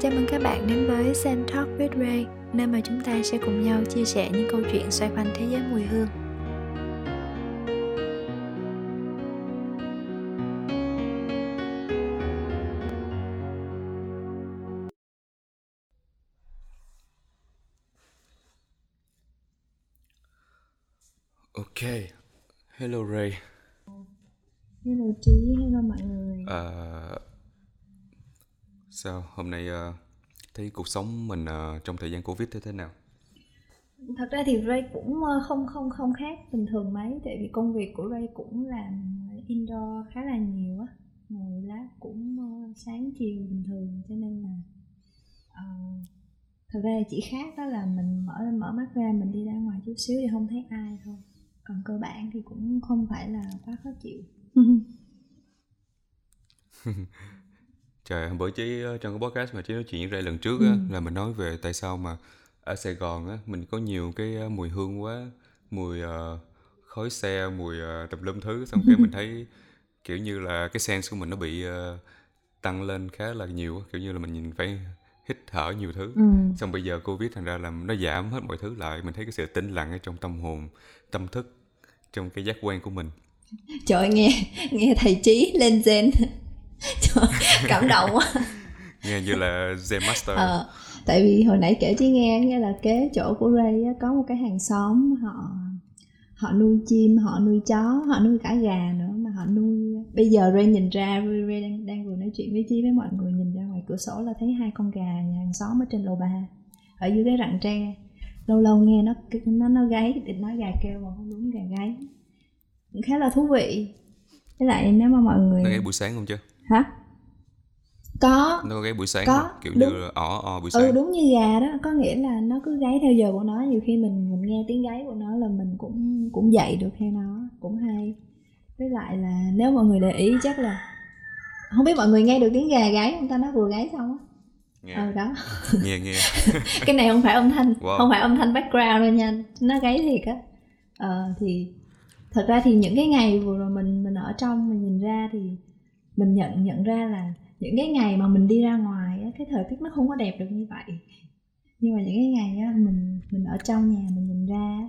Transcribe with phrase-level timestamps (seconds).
[0.00, 3.38] Chào mừng các bạn đến với Sen Talk with Ray, nơi mà chúng ta sẽ
[3.38, 6.06] cùng nhau chia sẻ những câu chuyện xoay quanh thế giới mùi hương.
[29.04, 29.24] Sao?
[29.34, 29.94] Hôm nay uh,
[30.54, 32.90] thấy cuộc sống mình uh, trong thời gian Covid thế thế nào?
[34.16, 37.48] Thật ra thì Ray cũng ờ, không không không khác bình thường mấy, tại vì
[37.52, 40.86] công việc của Ray cũng làm indoor khá là nhiều á,
[41.28, 42.36] ngồi lab cũng
[42.76, 44.54] sáng chiều bình thường, cho nên là
[45.50, 46.04] uh,
[46.68, 49.80] thật ra chỉ khác đó là mình mở mở mắt ra mình đi ra ngoài
[49.86, 51.16] chút xíu thì không thấy ai thôi.
[51.64, 54.22] Còn cơ bản thì cũng không phải là quá khó chịu
[58.08, 60.60] trời hôm bữa chí ờ, trong cái podcast mà chí nói chuyện với lần trước
[60.60, 60.78] á, ừ.
[60.90, 62.16] là mình nói về tại sao mà
[62.64, 65.26] ở Sài Gòn á mình có nhiều cái ờ, mùi hương quá
[65.70, 66.08] mùi uh,
[66.86, 69.46] khói xe mùi uh, tùm lum thứ xong cái mình thấy
[70.04, 71.72] kiểu như là cái sense của mình nó bị uh,
[72.62, 74.78] tăng lên khá là nhiều kiểu như là mình nhìn phải
[75.28, 76.22] hít thở nhiều thứ ừ.
[76.56, 79.24] xong bây giờ covid thành ra là nó giảm hết mọi thứ lại mình thấy
[79.24, 80.68] cái sự tĩnh lặng ở trong tâm hồn
[81.10, 81.56] tâm thức
[82.12, 83.10] trong cái giác quan của mình
[83.86, 86.10] trời nghe nghe thầy trí lên gen
[87.00, 87.24] trời,
[87.68, 88.26] cảm động quá.
[89.04, 90.36] Nghe như là zen master.
[90.36, 90.68] Ờ,
[91.06, 94.12] tại vì hồi nãy kể chứ nghe nghe là kế chỗ của ray á, có
[94.12, 95.50] một cái hàng xóm họ
[96.34, 100.28] họ nuôi chim họ nuôi chó họ nuôi cả gà nữa mà họ nuôi bây
[100.28, 103.08] giờ ray nhìn ra ray, ray đang, đang vừa nói chuyện với chi với mọi
[103.12, 105.86] người nhìn ra ngoài cửa sổ là thấy hai con gà nhà hàng xóm ở
[105.90, 106.48] trên lầu ba
[106.98, 107.94] ở dưới cái rặng tre.
[108.46, 109.14] Lâu lâu nghe nó
[109.46, 111.96] nó nó gáy định nói gà kêu mà không đúng gà gáy.
[113.06, 113.88] Khá là thú vị.
[114.58, 116.36] Với lại nếu mà mọi người nó gáy buổi sáng không chứ
[116.68, 116.84] hả?
[118.20, 118.62] Có.
[118.64, 119.88] Nó gáy buổi sáng có kiểu đúng.
[119.88, 120.82] như ỏ o buổi ừ, sáng.
[120.82, 121.66] ừ đúng như gà đó.
[121.82, 123.60] Có nghĩa là nó cứ gáy theo giờ của nó.
[123.60, 126.90] Nhiều khi mình mình nghe tiếng gáy của nó là mình cũng cũng dậy được
[126.98, 127.40] theo nó.
[127.60, 128.14] Cũng hay.
[128.78, 130.80] Với lại là nếu mọi người để ý chắc là
[131.70, 133.38] không biết mọi người nghe được tiếng gà gáy không ta?
[133.38, 134.24] Nó vừa gáy xong á.
[134.82, 134.94] Nghe.
[134.94, 135.34] ờ đó.
[135.84, 136.14] Nghe nghe.
[136.86, 137.72] Cái này không phải âm thanh.
[137.80, 137.98] Wow.
[137.98, 139.44] không phải âm thanh background đâu nha.
[139.60, 140.36] Nó gáy thiệt á.
[140.98, 141.68] Ờ thì
[142.30, 145.28] thật ra thì những cái ngày vừa rồi mình mình ở trong mình nhìn ra
[145.32, 145.38] thì
[146.18, 149.46] mình nhận nhận ra là những cái ngày mà mình đi ra ngoài á, cái
[149.50, 150.98] thời tiết nó không có đẹp được như vậy.
[151.80, 154.88] Nhưng mà những cái ngày á, mình mình ở trong nhà mình nhìn ra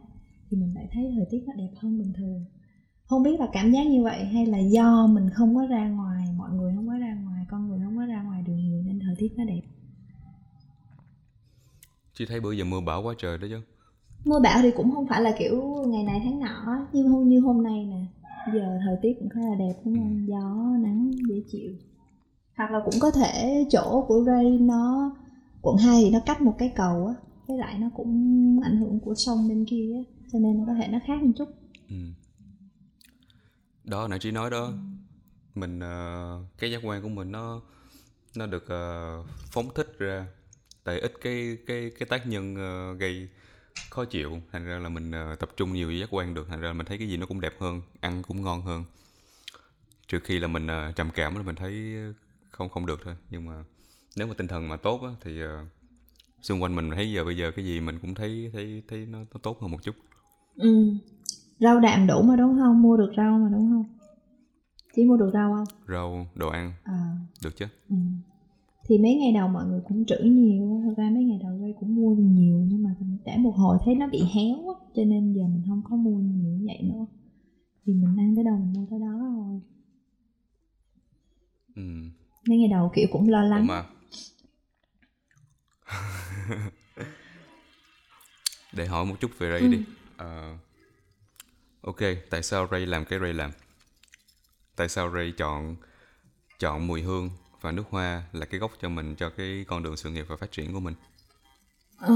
[0.50, 2.46] thì mình lại thấy thời tiết nó đẹp hơn bình thường.
[3.06, 6.26] Không biết là cảm giác như vậy hay là do mình không có ra ngoài
[6.38, 9.00] mọi người không có ra ngoài con người không có ra ngoài đường nhiều nên
[9.00, 9.62] thời tiết nó đẹp?
[12.14, 13.62] Chị thấy bữa giờ mưa bão quá trời đó chứ.
[14.26, 17.40] Mưa bão thì cũng không phải là kiểu ngày này tháng nọ như hôm như
[17.40, 18.06] hôm nay nè
[18.54, 20.28] giờ thời tiết cũng khá là đẹp đúng không?
[20.28, 21.72] Gió nắng dễ chịu.
[22.58, 25.16] Hoặc là cũng có thể chỗ của Ray nó
[25.62, 27.14] quận 2 thì nó cách một cái cầu á
[27.48, 30.02] với lại nó cũng ảnh hưởng của sông bên kia á
[30.32, 31.50] cho nên nó có thể nó khác một chút.
[31.90, 31.96] Ừ.
[33.84, 34.72] đó nãy chị nói đó.
[35.56, 37.62] Mình uh, cái giác quan của mình nó
[38.36, 40.28] nó được uh, phóng thích ra
[40.84, 43.30] tại ít cái cái cái tác nhân uh, gây
[43.90, 44.42] khó chịu.
[44.52, 46.48] Thành ra là mình uh, tập trung nhiều giác quan được.
[46.50, 48.84] Thành ra mình thấy cái gì nó cũng đẹp hơn ăn cũng ngon hơn.
[50.08, 51.96] Trừ khi là mình uh, trầm cảm là mình thấy
[52.50, 53.16] không không được thôi.
[53.30, 53.64] Nhưng mà
[54.16, 55.50] nếu mà tinh thần mà tốt á, thì uh,
[56.42, 59.20] xung quanh mình thấy giờ bây giờ cái gì mình cũng thấy thấy thấy nó,
[59.20, 59.96] nó tốt hơn một chút.
[60.56, 60.94] Ừ.
[61.60, 62.82] Rau đạm đủ mà đúng không?
[62.82, 63.96] Mua được rau mà đúng không?
[64.96, 65.78] Chỉ mua được rau không?
[65.88, 66.74] Rau đồ ăn.
[66.84, 67.16] À.
[67.44, 67.66] được chứ?
[67.90, 67.96] Ừ
[68.90, 71.74] thì mấy ngày đầu mọi người cũng trữ nhiều thật ra mấy ngày đầu đây
[71.80, 72.90] cũng mua nhiều nhưng mà
[73.26, 74.58] để một hồi thấy nó bị héo
[74.96, 77.06] cho nên giờ mình không có mua nhiều như vậy nữa.
[77.86, 79.62] Thì mình ăn tới đâu mình mua tới đó thôi.
[81.76, 81.82] Ừ.
[82.48, 83.68] mấy ngày đầu kiểu cũng lo lắng.
[83.68, 83.86] Mà.
[88.74, 89.68] để hỏi một chút về Ray ừ.
[89.68, 89.78] đi.
[90.14, 90.60] Uh,
[91.82, 92.00] ok
[92.30, 93.52] tại sao Ray làm cái Ray làm?
[94.76, 95.76] Tại sao Ray chọn
[96.60, 97.30] chọn mùi hương
[97.62, 100.36] và nước hoa là cái gốc cho mình cho cái con đường sự nghiệp và
[100.36, 100.94] phát triển của mình?
[101.98, 102.16] Ờ,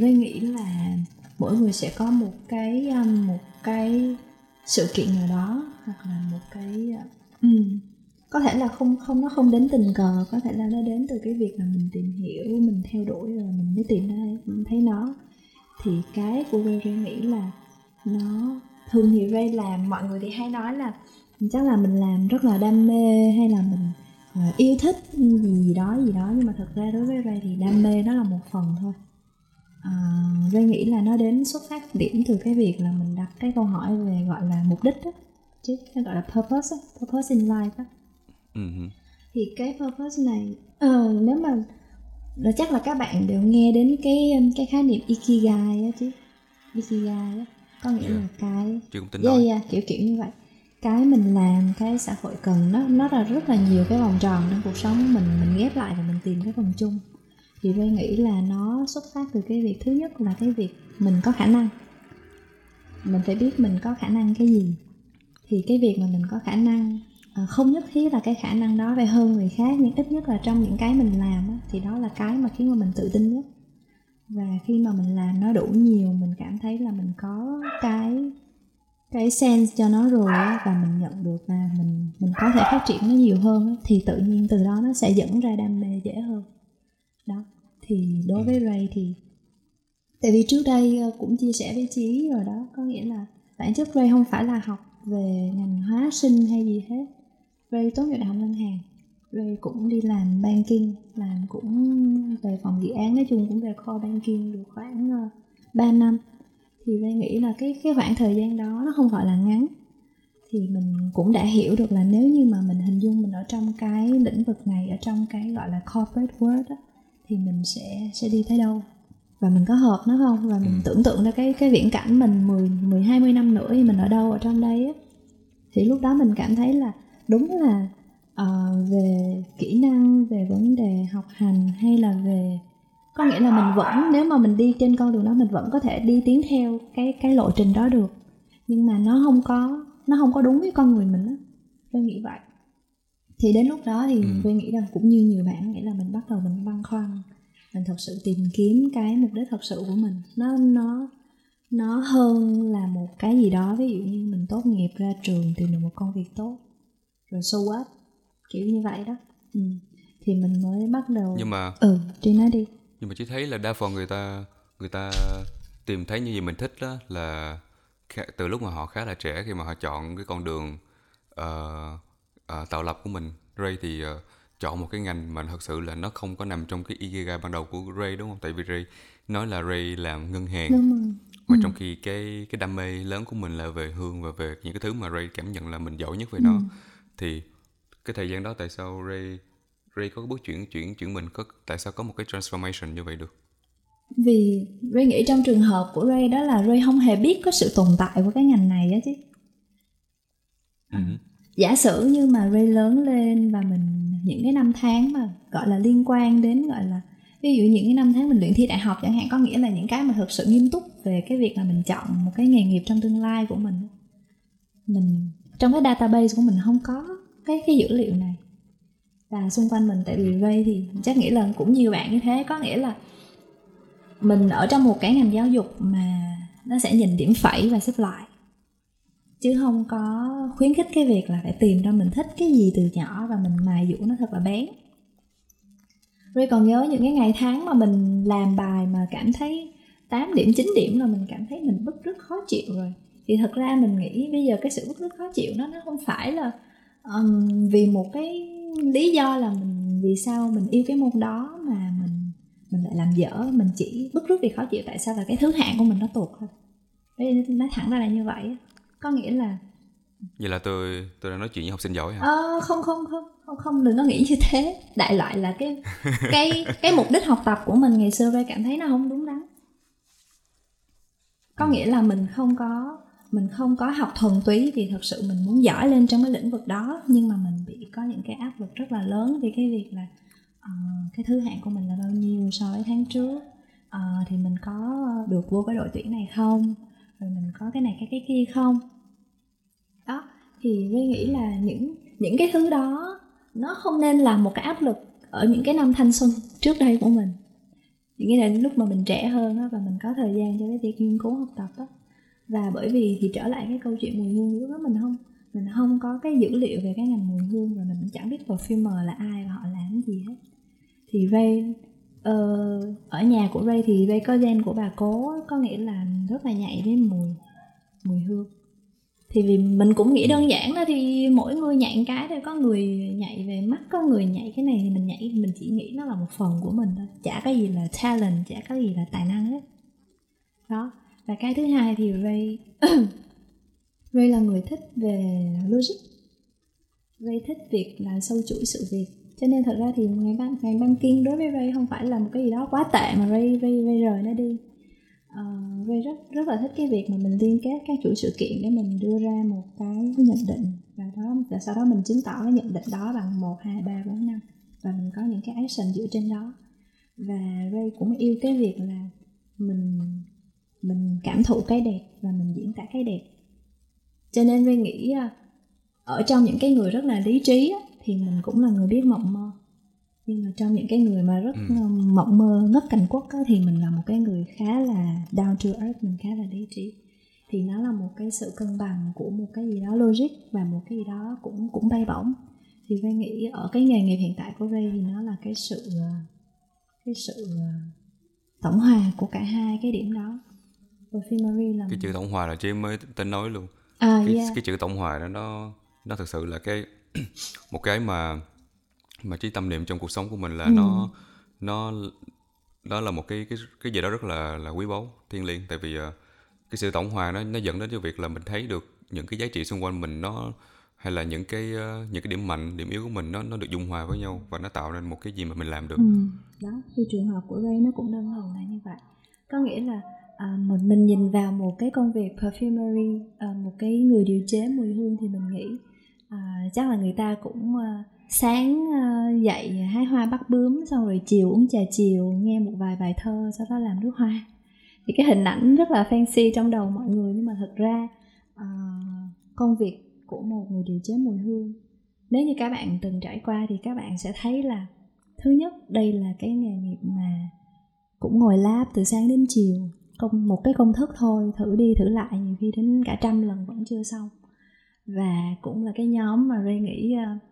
[0.00, 0.96] Ray nghĩ là
[1.38, 4.16] mỗi người sẽ có một cái ờ, một cái
[4.66, 6.94] sự kiện nào đó hoặc là một cái
[7.42, 7.78] um,
[8.30, 11.06] có thể là không không nó không đến tình cờ có thể là nó đến
[11.08, 14.38] từ cái việc là mình tìm hiểu mình theo đuổi rồi mình mới tìm ra
[14.44, 15.14] mình thấy nó.
[15.82, 17.50] Thì cái của Ray nghĩ là
[18.04, 18.60] nó
[18.90, 20.94] thường thì Ray làm mọi người thì hay nói là
[21.52, 23.90] chắc là mình làm rất là đam mê hay là mình
[24.48, 26.32] uh, yêu thích gì đó gì đó.
[26.36, 28.92] Nhưng mà thật ra đối với Ray thì đam mê nó là một phần thôi.
[29.78, 33.28] Uh, Ray nghĩ là nó đến xuất phát điểm từ cái việc là mình đặt
[33.40, 35.12] cái câu hỏi về gọi là mục đích đó
[35.62, 37.84] chứ nó gọi là purpose đó, purpose in life đó.
[38.54, 38.88] Uh-huh.
[39.34, 40.54] thì cái purpose này
[40.84, 41.64] uh, nếu mà
[42.36, 44.16] đó chắc là các bạn đều nghe đến cái
[44.56, 46.10] cái khái niệm ikigai á chứ.
[46.74, 47.44] Ikigai á.
[47.82, 48.14] Có nghĩa Dạ.
[48.14, 50.28] là cái chứ cũng tính yeah, yeah, kiểu kiểu như vậy
[50.82, 54.18] cái mình làm, cái xã hội cần nó nó là rất là nhiều cái vòng
[54.20, 56.98] tròn trong cuộc sống mình mình ghép lại và mình tìm cái phần chung.
[57.62, 60.74] Thì tôi nghĩ là nó xuất phát từ cái việc, thứ nhất là cái việc
[60.98, 61.68] mình có khả năng.
[63.04, 64.74] Mình phải biết mình có khả năng cái gì.
[65.48, 66.98] Thì cái việc mà mình có khả năng
[67.34, 70.12] ờ, không nhất thiết là cái khả năng đó phải hơn người khác, nhưng ít
[70.12, 72.92] nhất là trong những cái mình làm thì đó là cái mà khiến mà mình
[72.96, 73.44] tự tin nhất.
[74.28, 78.32] Và khi mà mình làm nó đủ nhiều, mình cảm thấy là mình có cái
[79.10, 82.60] cái sense cho nó rồi á, và mình nhận được là mình mình có thể
[82.60, 85.56] phát triển nó nhiều hơn á, thì tự nhiên từ đó nó sẽ dẫn ra
[85.56, 86.42] đam mê dễ hơn.
[87.26, 87.44] Đó
[87.82, 89.14] thì đối với Ray thì
[90.22, 93.26] tại vì trước đây ờ, cũng chia sẻ với chí rồi đó có nghĩa là
[93.58, 97.06] bản chất Ray không phải là học về ngành hóa sinh hay gì hết.
[97.70, 98.78] Ray tốt nghiệp đại học ngân hàng
[99.32, 103.74] Ray cũng đi làm banking làm cũng về phòng dự án nói chung cũng về
[103.86, 105.28] core banking được khoảng ờ,
[105.74, 106.18] 3 năm
[106.86, 109.66] thì Ray nghĩ là cái cái khoảng thời gian đó nó không gọi là ngắn.
[110.50, 113.42] Thì mình cũng đã hiểu được là nếu như mà mình hình dung mình ở
[113.48, 116.76] trong cái lĩnh vực này ở trong cái gọi là corporate world á,
[117.28, 118.82] thì mình sẽ sẽ đi tới đâu?
[119.40, 120.48] Và mình có hợp nó không?
[120.48, 120.80] Và mình Ừ.
[120.84, 123.96] tưởng tượng ra cái cái viễn cảnh mình 10 10 20 năm nữa thì mình
[123.96, 124.92] ở đâu ở trong đây á.
[125.72, 126.92] Thì lúc đó mình cảm thấy là
[127.28, 127.88] đúng là
[128.34, 132.58] ờ, về kỹ năng về vấn đề học hành hay là về
[133.16, 135.68] có nghĩa là mình vẫn nếu mà mình đi trên con đường đó mình vẫn
[135.72, 138.12] có thể đi tiến theo cái cái lộ trình đó được.
[138.66, 141.36] Nhưng mà nó không có nó không có đúng với con người mình á.
[141.92, 142.38] Tôi nghĩ vậy.
[143.38, 144.28] Thì đến lúc đó thì Ừ.
[144.44, 147.22] tôi nghĩ là cũng như nhiều bạn nghĩ là mình bắt đầu mình băn khoăn
[147.74, 150.14] mình thật sự tìm kiếm cái mục đích thật sự của mình.
[150.36, 151.08] Nó nó
[151.70, 155.52] nó hơn là một cái gì đó ví dụ như mình tốt nghiệp ra trường
[155.56, 156.58] tìm được một công việc tốt
[157.30, 157.84] rồi so what
[158.50, 159.16] kiểu như vậy đó.
[159.54, 159.60] Ừ.
[160.24, 162.66] thì mình mới bắt đầu nhưng mà ừ đi nói đi
[163.00, 164.44] nhưng mà chỉ thấy là đa phần người ta
[164.78, 165.10] người ta
[165.86, 167.58] tìm thấy những gì mình thích đó là
[168.36, 170.78] từ lúc mà họ khá là trẻ khi mà họ chọn cái con đường
[171.34, 171.98] ờ,
[172.46, 173.32] ờ, tạo lập của mình.
[173.56, 174.20] Ray thì ờ,
[174.60, 177.38] chọn một cái ngành mà thật sự là nó không có nằm trong cái ikigai
[177.38, 178.38] ban đầu của Ray đúng không?
[178.40, 178.86] Tại vì Ray
[179.28, 180.70] nói là Ray làm ngân hàng.
[181.48, 184.56] Mà trong khi cái cái đam mê lớn của mình là về hương và về
[184.62, 186.60] những cái thứ mà Ray cảm nhận là mình giỏi nhất về nó
[187.18, 187.42] thì
[188.04, 189.38] cái thời gian đó tại sao Ray
[189.96, 192.92] Ray có cái bước chuyển chuyển chuyển mình có tại sao có một cái transformation
[192.92, 193.34] như vậy được?
[194.16, 197.50] Vì Ray nghĩ trong trường hợp của Ray đó là Ray không hề biết có
[197.50, 199.12] sự tồn tại của cái ngành này á chứ.
[200.92, 200.98] Ừ.
[201.56, 205.68] giả sử như mà Ray lớn lên và mình những cái năm tháng mà gọi
[205.68, 207.00] là liên quan đến gọi là
[207.42, 209.58] ví dụ những cái năm tháng mình luyện thi đại học chẳng hạn có nghĩa
[209.58, 212.30] là những cái mà thực sự nghiêm túc về cái việc là mình chọn một
[212.36, 213.74] cái nghề nghiệp trong tương lai của mình.
[214.86, 217.08] Mình trong cái database của mình không có
[217.46, 218.34] cái cái dữ liệu này
[219.30, 222.20] và xung quanh mình tại vì Ray thì chắc nghĩ là cũng nhiều bạn như
[222.22, 222.94] thế có nghĩa là
[224.20, 226.36] mình ở trong một cái ngành giáo dục mà
[226.66, 228.22] nó sẽ nhìn điểm phẩy và xếp loại.
[229.40, 232.72] Chứ không có khuyến khích cái việc là phải tìm ra mình thích cái gì
[232.76, 234.66] từ nhỏ và mình mài dũa nó thật là bén.
[236.34, 239.72] Ray còn nhớ những cái ngày tháng mà mình làm bài mà cảm thấy
[240.08, 242.94] 8 điểm 9 điểm là mình cảm thấy mình bức rất khó chịu rồi.
[243.26, 245.78] Thì thật ra mình nghĩ bây giờ cái sự bức rất khó chịu nó nó
[245.84, 246.50] không phải là
[247.02, 251.58] ừm, vì một cái lý do là mình vì sao mình yêu cái môn đó
[251.62, 252.30] mà mình
[252.70, 254.82] mình lại làm dở mình chỉ bức rứt vì khó chịu.
[254.86, 255.14] Tại sao?
[255.16, 256.48] Là cái thứ hạng của mình nó tụt thôi.
[257.18, 258.56] Đấy, nói thẳng ra là như vậy
[259.00, 259.58] có nghĩa là
[260.38, 262.20] vậy là tôi tôi đang nói chuyện với học sinh giỏi hả?
[262.20, 264.82] Ờ, không không không không không đừng có nghĩ như thế.
[264.96, 265.82] Đại loại là cái
[266.30, 269.08] cái cái mục đích học tập của mình ngày xưa Ray cảm thấy nó không
[269.08, 269.42] đúng đắn.
[271.56, 272.98] Có nghĩa là mình không có
[273.30, 276.32] mình không có học thuần túy vì thật sự mình muốn giỏi lên trong cái
[276.32, 279.40] lĩnh vực đó nhưng mà mình bị có những cái áp lực rất là lớn
[279.42, 280.06] vì cái việc là
[280.58, 283.40] uh, cái thứ hạng của mình là bao nhiêu so với tháng trước.
[283.86, 286.74] Uh, thì mình có được vô cái đội tuyển này không?
[287.18, 288.78] Rồi mình có cái này cái cái kia không?
[290.06, 290.22] Đó
[290.60, 293.20] thì tôi nghĩ là những những cái thứ đó
[293.54, 294.96] nó không nên là một cái áp lực
[295.30, 296.30] ở những cái năm thanh xuân
[296.60, 297.28] trước đây của mình.
[298.16, 300.66] Những cái là lúc mà mình trẻ hơn đó, và mình có thời gian cho
[300.68, 301.86] cái việc nghiên cứu học tập đó
[302.48, 305.16] và bởi vì thì trở lại cái câu chuyện mùi hương lúc đó mình không
[305.52, 308.30] mình không có cái dữ liệu về cái ngành mùi hương và mình cũng chẳng
[308.30, 310.34] biết perfumer là ai và họ làm cái gì hết.
[311.08, 311.74] Thì Ray
[312.20, 316.06] uh, ở nhà của Ray thì Ray có gen của bà cố có nghĩa là
[316.28, 317.28] rất là nhạy với mùi
[318.04, 318.46] mùi hương.
[319.28, 322.54] Thì vì mình cũng nghĩ đơn giản đó thì mỗi người nhạy cái thôi có
[322.54, 322.86] người
[323.16, 326.04] nhạy về mắt có người nhạy cái này thì mình nhạy mình chỉ nghĩ nó
[326.04, 327.06] là một phần của mình thôi.
[327.22, 329.60] Chả cái gì là talent chả cái gì là tài năng hết.
[330.68, 330.90] Đó
[331.26, 332.58] và cái thứ hai thì Ray
[334.12, 335.94] Ray là người thích về logic.
[337.18, 339.06] Ray thích việc là sâu chuỗi sự việc.
[339.40, 342.18] Cho nên thật ra thì ngày ban ngày banking đối với Ray không phải là
[342.18, 344.58] một cái gì đó quá tệ mà Ray Ray Ray rời nó đi.
[345.26, 348.34] Uh, Ray rất rất là thích cái việc mà mình liên kết các chuỗi sự
[348.38, 350.72] kiện để mình đưa ra một cái nhận định.
[350.96, 353.82] Và đó và sau đó mình chứng tỏ cái nhận định đó bằng một hai
[353.82, 354.40] ba bốn năm.
[354.82, 356.54] Và mình có những cái action dựa trên đó.
[357.16, 359.08] Và Ray cũng yêu cái việc là
[359.58, 360.00] mình
[360.86, 363.20] mình cảm thụ cái đẹp và mình diễn tả cái đẹp.
[364.32, 365.28] Cho nên Ray nghĩ ờ,
[366.04, 367.74] ở trong những cái người rất là lý trí
[368.04, 369.50] thì mình cũng là người biết mộng mơ.
[370.26, 371.74] Nhưng mà trong những cái người mà rất ừ.
[371.88, 375.54] mộng mơ ngất cảnh quốc á, thì mình là một cái người khá là down
[375.64, 376.92] to earth mình khá là lý trí.
[377.50, 380.64] Thì nó là một cái sự cân bằng của một cái gì đó logic và
[380.64, 382.32] một cái gì đó cũng cũng bay bổng.
[382.88, 385.54] Thì Ray nghĩ ở cái nghề nghiệp hiện tại của Ray thì nó là cái
[385.54, 385.90] sự
[387.04, 387.46] cái sự
[388.62, 390.40] tổng hòa của cả hai cái điểm đó
[391.20, 393.66] Perfumery là cái chữ tổng hòa là chị mới tên nói luôn
[393.98, 394.48] à, cái, yeah.
[394.54, 395.72] cái chữ tổng hòa đó nó
[396.04, 396.84] nó thực sự là cái
[397.70, 398.40] một cái mà
[399.22, 400.70] mà trí tâm niệm trong cuộc sống của mình là ừ.
[400.70, 401.10] nó
[401.60, 401.92] nó
[402.84, 405.60] đó là một cái cái cái gì đó rất là là quý báu thiêng liêng
[405.68, 406.02] tại vì uh,
[406.70, 409.26] cái sự tổng hòa nó nó dẫn đến cái việc là mình thấy được những
[409.26, 410.52] cái giá trị xung quanh mình nó
[410.96, 413.56] hay là những cái uh, những cái điểm mạnh điểm yếu của mình nó nó
[413.56, 415.88] được dung hòa với nhau và nó tạo nên một cái gì mà mình làm
[415.88, 416.28] được ừ.
[416.62, 418.96] đó thì trường hợp của Ray nó cũng đơn thuần là như vậy
[419.50, 420.00] có nghĩa là
[420.36, 424.42] à, mình mình nhìn vào một cái công việc perfumery à, một cái người điều
[424.46, 425.66] chế mùi hương thì mình nghĩ
[426.28, 431.04] à, chắc là người ta cũng à, sáng à, dậy hái hoa bắt bướm xong
[431.04, 434.46] rồi chiều uống trà chiều nghe một vài bài thơ sau đó làm nước hoa.
[435.06, 438.08] Thì cái hình ảnh rất là fancy trong đầu mọi người nhưng mà thực ra
[438.54, 438.66] à,
[439.56, 441.72] công việc của một người điều chế mùi hương
[442.30, 444.86] nếu như các bạn từng trải qua thì các bạn sẽ thấy là
[445.42, 447.48] thứ nhất đây là cái nghề nghiệp mà
[448.20, 451.94] cũng ngồi lab từ sáng đến chiều công một cái công thức thôi thử đi
[451.98, 454.28] thử lại nhiều khi đến cả trăm lần vẫn chưa xong.
[455.06, 457.42] Và cũng là cái nhóm mà Ray nghĩ uh,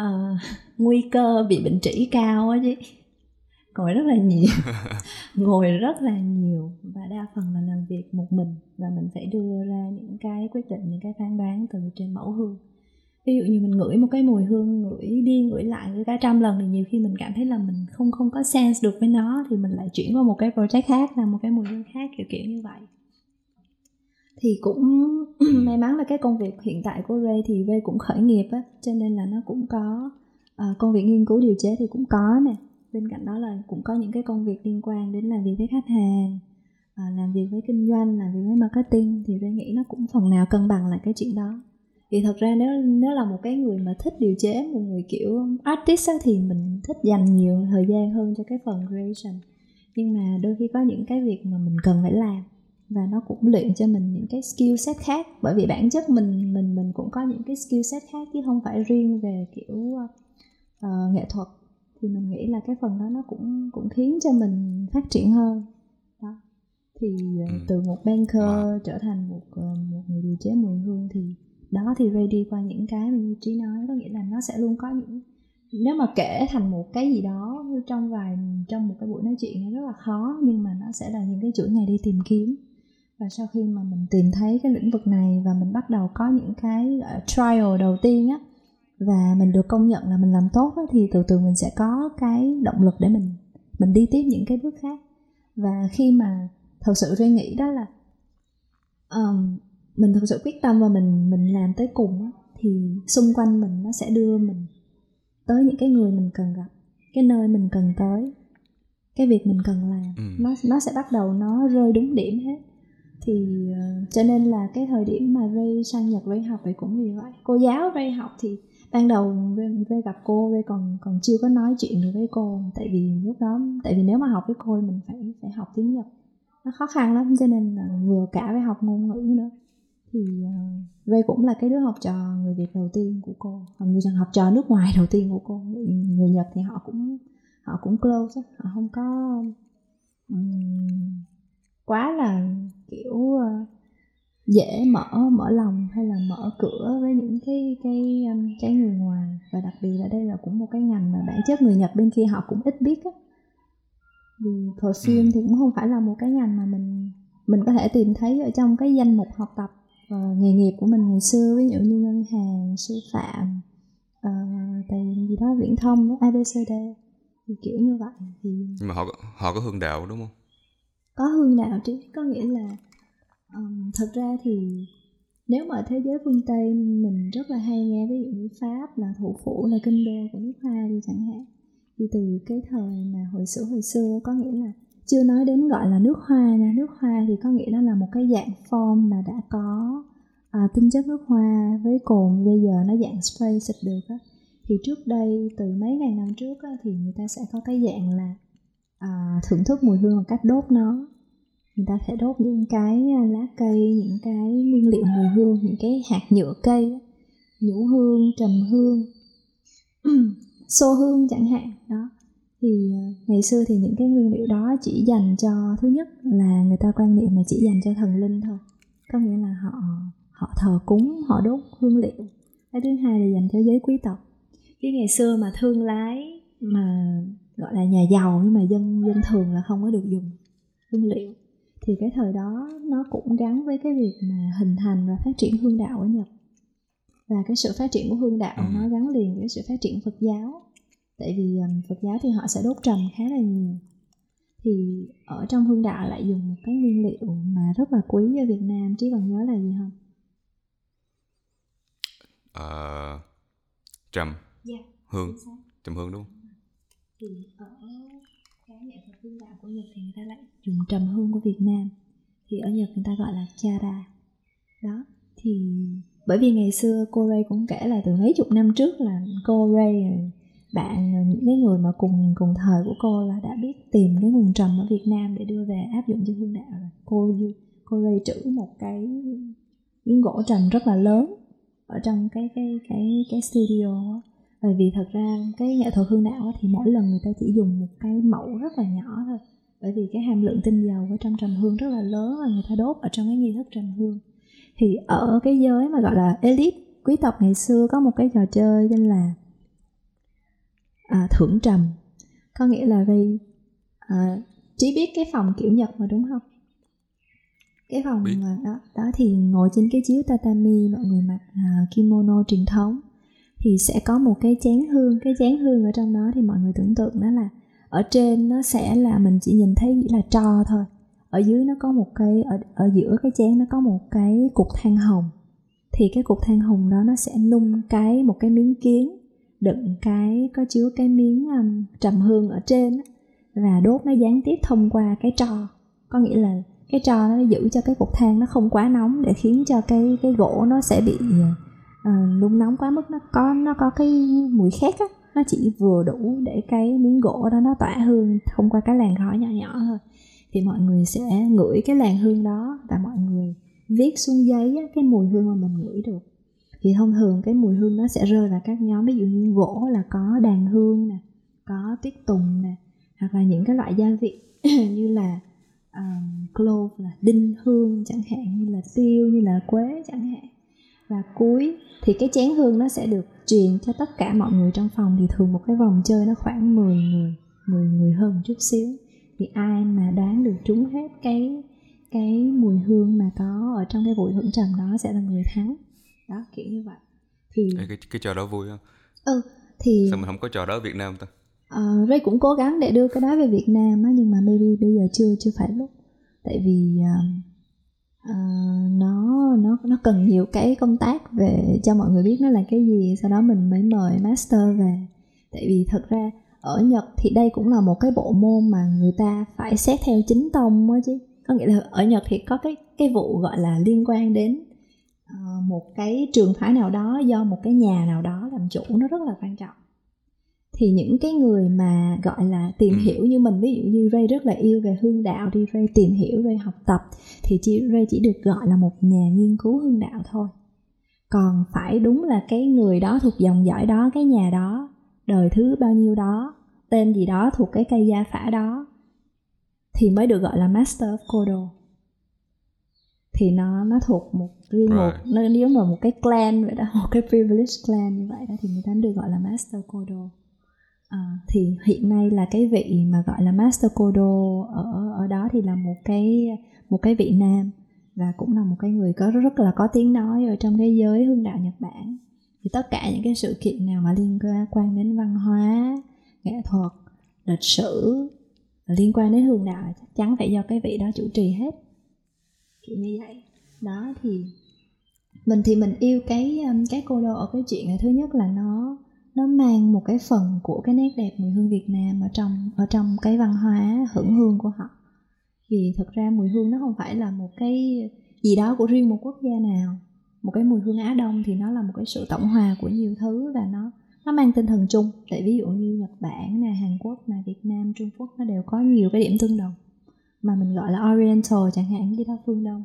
[0.00, 0.38] uh,
[0.78, 2.74] nguy cơ bị bệnh trĩ cao á chứ
[3.76, 4.50] ngồi rất là nhiều
[5.34, 9.26] ngồi rất là nhiều và đa phần là làm việc một mình và mình phải
[9.26, 12.56] đưa ra những cái quyết định những cái phán đoán từ trên mẫu hương
[13.26, 16.18] ví dụ như mình ngửi một cái mùi hương ngửi đi ngửi lại ngửi cả
[16.20, 18.96] trăm lần thì nhiều khi mình cảm thấy là mình không không có sense được
[19.00, 21.66] với nó thì mình lại chuyển qua một cái project khác là một cái mùi
[21.66, 22.80] hương khác kiểu kiểu như vậy.
[24.40, 24.82] Thì cũng
[25.54, 28.48] may mắn là cái công việc hiện tại của Ray thì Ray cũng khởi nghiệp
[28.50, 30.10] á cho nên là nó cũng có
[30.54, 32.54] uh, công việc nghiên cứu điều chế thì cũng có nè.
[32.92, 35.54] Bên cạnh đó là cũng có những cái công việc liên quan đến làm việc
[35.58, 36.38] với khách hàng
[36.92, 40.06] uh, làm việc với kinh doanh làm việc với marketing thì Ray nghĩ nó cũng
[40.12, 41.60] phần nào cân bằng lại cái chuyện đó
[42.12, 45.04] thì thật ra nếu nếu là một cái người mà thích điều chế một người
[45.08, 49.40] kiểu artist á, thì mình thích dành nhiều thời gian hơn cho cái phần creation.
[49.96, 52.42] Nhưng mà đôi khi có những cái việc mà mình cần phải làm
[52.88, 55.26] và nó cũng luyện cho mình những cái skill set khác.
[55.42, 58.40] Bởi vì bản chất mình mình mình cũng có những cái skill set khác chứ
[58.44, 61.48] không phải riêng về kiểu uh, nghệ thuật.
[62.00, 65.30] Thì mình nghĩ là cái phần đó nó cũng cũng khiến cho mình phát triển
[65.30, 65.62] hơn.
[66.22, 66.36] Đó.
[67.00, 67.08] Thì
[67.42, 71.34] uh, từ một banker trở thành một uh, một người điều chế mùi hương thì
[71.72, 74.40] đó thì ready đi qua những cái mà như trí nói có nghĩa là nó
[74.40, 75.20] sẽ luôn có những
[75.84, 78.38] nếu mà kể thành một cái gì đó trong vài
[78.68, 81.40] trong một cái buổi nói chuyện rất là khó nhưng mà nó sẽ là những
[81.40, 82.56] cái chuỗi ngày đi tìm kiếm.
[83.18, 86.10] Và sau khi mà mình tìm thấy cái lĩnh vực này và mình bắt đầu
[86.14, 88.38] có những cái trial đầu tiên á
[88.98, 91.70] và mình được công nhận là mình làm tốt á, thì từ từ mình sẽ
[91.76, 93.30] có cái động lực để mình
[93.78, 95.00] mình đi tiếp những cái bước khác.
[95.56, 96.48] Và khi mà
[96.80, 97.86] thật sự suy nghĩ đó là
[99.96, 102.70] mình thực sự quyết tâm và mình mình làm tới cùng á, thì
[103.06, 104.66] xung quanh mình nó sẽ đưa mình
[105.46, 106.68] tới những cái người mình cần gặp
[107.12, 108.32] cái nơi mình cần tới
[109.16, 110.14] cái việc mình cần làm.
[110.16, 110.22] Ừ.
[110.38, 112.56] nó nó sẽ bắt đầu nó rơi đúng điểm hết.
[113.24, 116.72] Thì uh, cho nên là cái thời điểm mà Ray sang Nhật Ray học thì
[116.76, 117.32] cũng vì vậy.
[117.44, 118.58] Cô giáo Ray học thì
[118.92, 122.26] ban đầu Ray, Ray gặp cô Ray còn còn chưa có nói chuyện được với
[122.30, 122.60] cô.
[122.74, 125.50] Tại vì lúc đó tại vì nếu mà học với cô thì mình phải phải
[125.50, 126.06] học tiếng Nhật.
[126.64, 129.50] Nó khó khăn lắm cho nên là vừa cả phải học ngôn ngữ nữa
[130.12, 133.62] thì uh, Ray cũng là cái đứa học trò người Việt đầu tiên của cô.
[133.78, 135.58] Người học trò nước ngoài đầu tiên của cô.
[135.58, 137.18] Người, Nhật thì họ cũng
[137.62, 139.36] họ cũng close họ không có
[140.28, 140.86] um,
[141.84, 142.54] quá là
[142.90, 143.68] kiểu uh,
[144.46, 148.24] dễ mở mở lòng hay là mở cửa với những cái cái
[148.60, 149.38] cái người ngoài.
[149.52, 151.90] Và đặc biệt là đây là cũng một cái ngành mà bản chất người Nhật
[151.94, 153.10] bên kia họ cũng ít biết á.
[154.44, 155.30] Vì perfume ừ.
[155.34, 157.10] thì cũng không phải là một cái ngành mà mình
[157.46, 159.70] mình có thể tìm thấy ở trong cái danh mục học tập
[160.14, 163.60] uh, nghề nghiệp của mình ngày xưa ví dụ như ngân hàng sư phạm
[164.26, 166.72] uh, tài gì đó viễn thông abcd
[167.46, 168.12] thì kiểu như vậy.
[168.42, 169.04] Thì nhưng mà họ
[169.36, 170.36] họ có hương đạo đúng không?
[171.14, 172.76] Có hương đạo chứ có nghĩa là
[173.54, 174.86] um, thật ra thì
[175.48, 178.48] nếu mà ở thế giới phương tây mình rất là hay nghe ví dụ như
[178.60, 181.44] pháp là thủ phủ là kinh đô của nước hoa đi chẳng hạn
[181.98, 184.72] thì từ cái thời mà hồi xưa hồi xưa có nghĩa là
[185.06, 186.72] chưa nói đến gọi là nước hoa nha.
[186.76, 190.02] Nước hoa thì có nghĩa nó là một cái dạng form mà đã có
[190.50, 192.44] à, tinh chất nước hoa với cồn.
[192.44, 194.18] Bây giờ nó dạng spray xịt được á.
[194.68, 197.82] Thì trước đây từ mấy ngàn năm trước á, thì người ta sẽ có cái
[197.84, 198.34] dạng là
[198.98, 201.06] à, thưởng thức mùi hương bằng cách đốt nó.
[201.76, 205.58] Người ta sẽ đốt những cái à, lá cây những cái nguyên liệu mùi hương
[205.62, 207.00] những cái hạt nhựa cây
[207.60, 209.04] nhũ hương trầm hương
[210.68, 211.72] xô hương chẳng hạn.
[211.88, 212.08] Đó
[212.62, 216.08] thì à, ngày xưa thì những cái nguyên liệu đó chỉ dành cho thứ nhất
[216.22, 218.58] là người ta quan niệm là chỉ dành cho thần linh thôi.
[219.12, 219.72] Có nghĩa là họ
[220.30, 222.26] họ thờ cúng họ đốt hương liệu.
[222.72, 224.18] Cái thứ hai là dành cho giới quý tộc.
[224.80, 227.16] Cái ngày xưa mà thương lái mà
[227.56, 230.30] gọi là nhà giàu nhưng mà dân dân thường là không có được dùng
[230.92, 231.32] hương liệu
[231.86, 235.30] thì cái thời đó nó cũng gắn với cái việc mà hình thành và phát
[235.38, 236.28] triển hương đạo ở Nhật.
[237.28, 238.64] Và cái sự phát triển của hương đạo ừ.
[238.74, 240.62] nó gắn liền với sự phát triển Phật giáo
[241.22, 243.74] tại vì um, Phật giáo thì họ sẽ đốt trầm khá là nhiều.
[244.64, 248.38] Thì ở trong hương đạo lại dùng một cái nguyên liệu mà rất là quý
[248.38, 249.90] ở Việt Nam trí còn nhớ là gì không?
[252.58, 253.20] Uh,
[254.12, 254.28] trầm.
[254.28, 255.36] Yeah, dạ, hương.
[255.84, 256.32] trầm hương đúng không?
[257.20, 261.06] thì ở cái nghệ thuật hương đạo của Nhật thì người ta lại dùng trầm
[261.06, 261.88] hương của Việt Nam.
[262.48, 264.04] Thì ở Nhật người ta gọi là chara
[264.82, 265.04] đó
[265.36, 265.76] thì
[266.26, 269.20] bởi vì ngày xưa cô Ray cũng kể là từ mấy chục năm trước là
[269.44, 270.04] cô Ray
[270.72, 274.30] bạn những cái người mà cùng cùng thời của cô là đã biết tìm cái
[274.30, 276.90] nguồn trầm ở Việt Nam để đưa về áp dụng cho hương đạo rồi.
[277.04, 277.34] Cô
[277.84, 279.06] cô Ray trữ một cái
[280.04, 281.34] miếng gỗ trầm rất là lớn
[281.86, 284.22] ở trong cái cái cái cái studio
[284.62, 287.52] bởi vì thật ra cái nghệ thuật hương đạo thì mỗi lần người ta chỉ
[287.52, 289.38] dùng một cái mẫu rất là nhỏ thôi.
[289.80, 292.46] Bởi vì cái hàm lượng tinh dầu ở trong trầm hương rất là lớn và
[292.46, 294.18] người ta đốt ở trong cái nghi thức trầm hương.
[294.78, 298.30] Thì ở cái giới mà gọi là elite, quý tộc ngày xưa có một cái
[298.34, 299.34] trò chơi tên là
[301.12, 301.86] à, thưởng trầm.
[302.58, 303.38] Có nghĩa là vì
[303.98, 304.38] à,
[304.76, 306.40] chỉ biết cái phòng kiểu nhật mà đúng không?
[307.88, 311.86] Cái phòng mà đó đó thì ngồi trên cái chiếu tatami mọi người mặc à,
[311.94, 313.00] kimono truyền thống
[313.58, 316.58] thì sẽ có một cái chén hương cái chén hương ở trong đó thì mọi
[316.58, 317.48] người tưởng tượng đó là
[317.88, 320.84] ở trên nó sẽ là mình chỉ nhìn thấy chỉ là tro thôi.
[321.30, 324.50] Ở dưới nó có một cái ở ở giữa cái chén nó có một cái
[324.54, 325.24] cục than hồng.
[325.92, 329.21] Thì cái cục than hồng đó nó sẽ nung cái một cái miếng kiến
[329.62, 333.00] đựng cái có chứa cái miếng um, trầm hương ở trên
[333.54, 335.68] và đốt nó gián tiếp thông qua cái tro.
[336.08, 339.22] Có nghĩa là cái tro nó giữ cho cái cục than nó không quá nóng
[339.22, 343.10] để khiến cho cái cái gỗ nó sẽ bị uh, nung nóng quá mức.
[343.10, 344.12] Nó có nó có cái
[344.52, 348.38] mùi khét á nó chỉ vừa đủ để cái miếng gỗ đó nó tỏa hương
[348.56, 349.98] thông qua cái làn khói nhỏ nhỏ thôi.
[350.52, 351.20] Thì mọi người sẽ
[351.50, 353.54] ngửi cái làn hương đó và mọi người
[353.88, 356.31] viết xuống giấy á, cái mùi hương mà mình ngửi được
[356.82, 359.52] thì thông thường cái mùi hương nó sẽ rơi vào các nhóm ví dụ như
[359.52, 361.16] gỗ là có đàn hương nè
[361.64, 362.74] có tuyết tùng nè
[363.20, 365.40] hoặc là những cái loại gia vị như là
[365.94, 370.44] um, clove là đinh hương chẳng hạn như là tiêu như là quế chẳng hạn.
[371.08, 374.70] Và cuối thì cái chén hương nó sẽ được truyền cho tất cả mọi người
[374.70, 375.16] trong phòng.
[375.20, 377.34] Thì thường một cái vòng chơi nó khoảng 10 người
[377.66, 378.88] 10 người hơn một chút xíu.
[379.38, 381.62] Thì ai mà đoán được trúng hết cái
[382.10, 385.42] cái mùi hương mà có ở trong cái buổi hưởng trầm đó sẽ là người
[385.54, 385.76] thắng
[386.28, 386.96] đó kiểu như vậy.
[387.54, 388.78] Thì cái, cái trò đó vui không?
[389.24, 389.42] Ừ
[389.84, 391.26] thì sao mình không có trò đó ở Việt Nam ta?
[391.80, 394.38] Uh, Ray cũng cố gắng để đưa cái đó về Việt Nam á nhưng mà
[394.42, 395.90] maybe bây giờ chưa chưa phải lúc.
[396.44, 397.24] Tại vì uh,
[398.30, 402.50] uh, nó nó nó cần nhiều cái công tác về cho mọi người biết nó
[402.50, 404.98] là cái gì sau đó mình mới mời master về.
[405.52, 406.30] Tại vì thật ra
[406.60, 410.00] ở Nhật thì đây cũng là một cái bộ môn mà người ta phải xét
[410.04, 411.18] theo chính tông á chứ.
[411.48, 414.64] Có nghĩa là ở Nhật thì có cái cái vụ gọi là liên quan đến
[415.62, 419.08] một cái trường phái nào đó do một cái nhà nào đó làm chủ nó
[419.08, 419.74] rất là quan trọng.
[420.72, 423.00] Thì những cái người mà gọi là tìm ừ.
[423.02, 425.88] hiểu như mình ví dụ như Ray rất là yêu về hương đạo đi Ray
[425.94, 427.00] tìm hiểu Ray học tập
[427.42, 430.48] thì chỉ Ray chỉ được gọi là một nhà nghiên cứu hương đạo thôi.
[431.28, 434.88] Còn phải đúng là cái người đó thuộc dòng dõi đó cái nhà đó
[435.26, 436.54] đời thứ bao nhiêu đó
[436.90, 438.86] tên gì đó thuộc cái cây gia phả đó
[439.94, 441.68] thì mới được gọi là master of kodo
[443.34, 444.98] thì nó nó thuộc một riêng right.
[444.98, 448.46] một nó giống là một cái clan vậy đó một cái privileged clan như vậy
[448.48, 450.30] đó thì người ta được gọi là master kodo.
[451.08, 455.48] À, thì hiện nay là cái vị mà gọi là master kodo ở ở đó
[455.52, 456.48] thì là một cái
[456.90, 457.70] một cái vị nam
[458.16, 460.96] và cũng là một cái người có rất là có tiếng nói ở trong cái
[460.96, 462.16] giới hương đạo Nhật Bản.
[462.62, 464.38] Thì tất cả những cái sự kiện nào mà liên
[464.70, 465.96] quan đến văn hóa
[466.44, 466.92] nghệ thuật
[467.44, 468.28] lịch sử
[468.86, 471.81] liên quan đến hương đạo chắc chắn phải do cái vị đó chủ trì hết
[472.86, 473.42] kiểu như vậy.
[473.80, 474.44] Đó, thì
[475.46, 478.34] mình thì mình yêu cái um, cái cô đô ở cái chuyện này thứ nhất
[478.34, 478.98] là nó
[479.34, 482.70] nó mang một cái phần của cái nét đẹp mùi hương Việt Nam ở trong
[482.76, 484.84] ở trong cái văn hóa hưởng hương của họ.
[485.70, 488.02] Vì thực ra mùi hương nó không phải là một cái
[488.42, 489.96] gì đó của riêng một quốc gia nào.
[490.42, 492.88] Một cái mùi hương Á Đông thì nó là một cái sự tổng hòa của
[492.88, 493.90] nhiều thứ và nó
[494.24, 495.10] nó mang tinh thần chung.
[495.30, 498.44] Tại ví dụ như Nhật Bản nè, Hàn Quốc nè, Việt Nam, Trung Quốc nó
[498.44, 499.72] đều có nhiều cái điểm tương đồng
[500.42, 502.84] mà mình gọi là Oriental chẳng hạn như đó phương Đông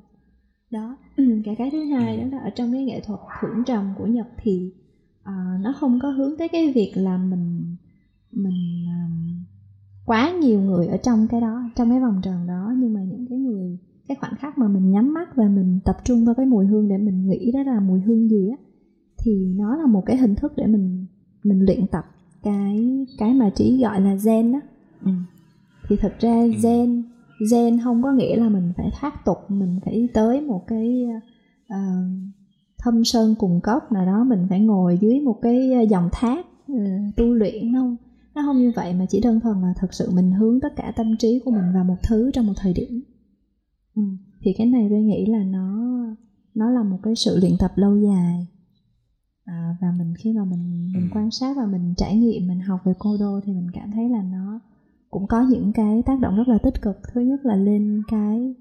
[0.71, 0.97] đó
[1.45, 4.27] cái cái thứ hai đó là ở trong cái nghệ thuật thưởng trầm của Nhật
[4.37, 4.73] thì
[5.21, 7.75] uh, nó không có hướng tới cái việc là mình
[8.31, 9.43] mình um,
[10.05, 13.25] quá nhiều người ở trong cái đó trong cái vòng tròn đó nhưng mà những
[13.29, 16.45] cái người cái khoảnh khắc mà mình nhắm mắt và mình tập trung vào cái
[16.45, 18.57] mùi hương để mình nghĩ đó là mùi hương gì á
[19.17, 21.05] thì nó là một cái hình thức để mình
[21.43, 22.05] mình luyện tập
[22.43, 24.59] cái cái mà trí gọi là gen đó
[25.05, 25.11] ừ.
[25.87, 26.51] thì thật ra ừ.
[26.63, 27.03] gen
[27.51, 31.05] gen không có nghĩa là mình phải thoát tục mình phải tới một cái
[31.73, 31.77] uh,
[32.77, 37.15] thâm sơn cùng cốc nào đó mình phải ngồi dưới một cái dòng thác uh,
[37.15, 37.97] tu luyện không
[38.35, 40.93] nó không như vậy mà chỉ đơn thuần là thật sự mình hướng tất cả
[40.95, 43.03] tâm trí của mình vào một thứ trong một thời điểm
[43.95, 44.01] ừ.
[44.41, 45.87] thì cái này tôi nghĩ là nó
[46.55, 48.47] nó là một cái sự luyện tập lâu dài
[49.43, 51.15] à, và mình khi mà mình mình ừ.
[51.15, 54.09] quan sát và mình trải nghiệm mình học về cô đô thì mình cảm thấy
[54.09, 54.59] là nó
[55.09, 56.97] cũng có những cái tác động rất là tích cực.
[57.13, 58.55] Thứ nhất là lên cái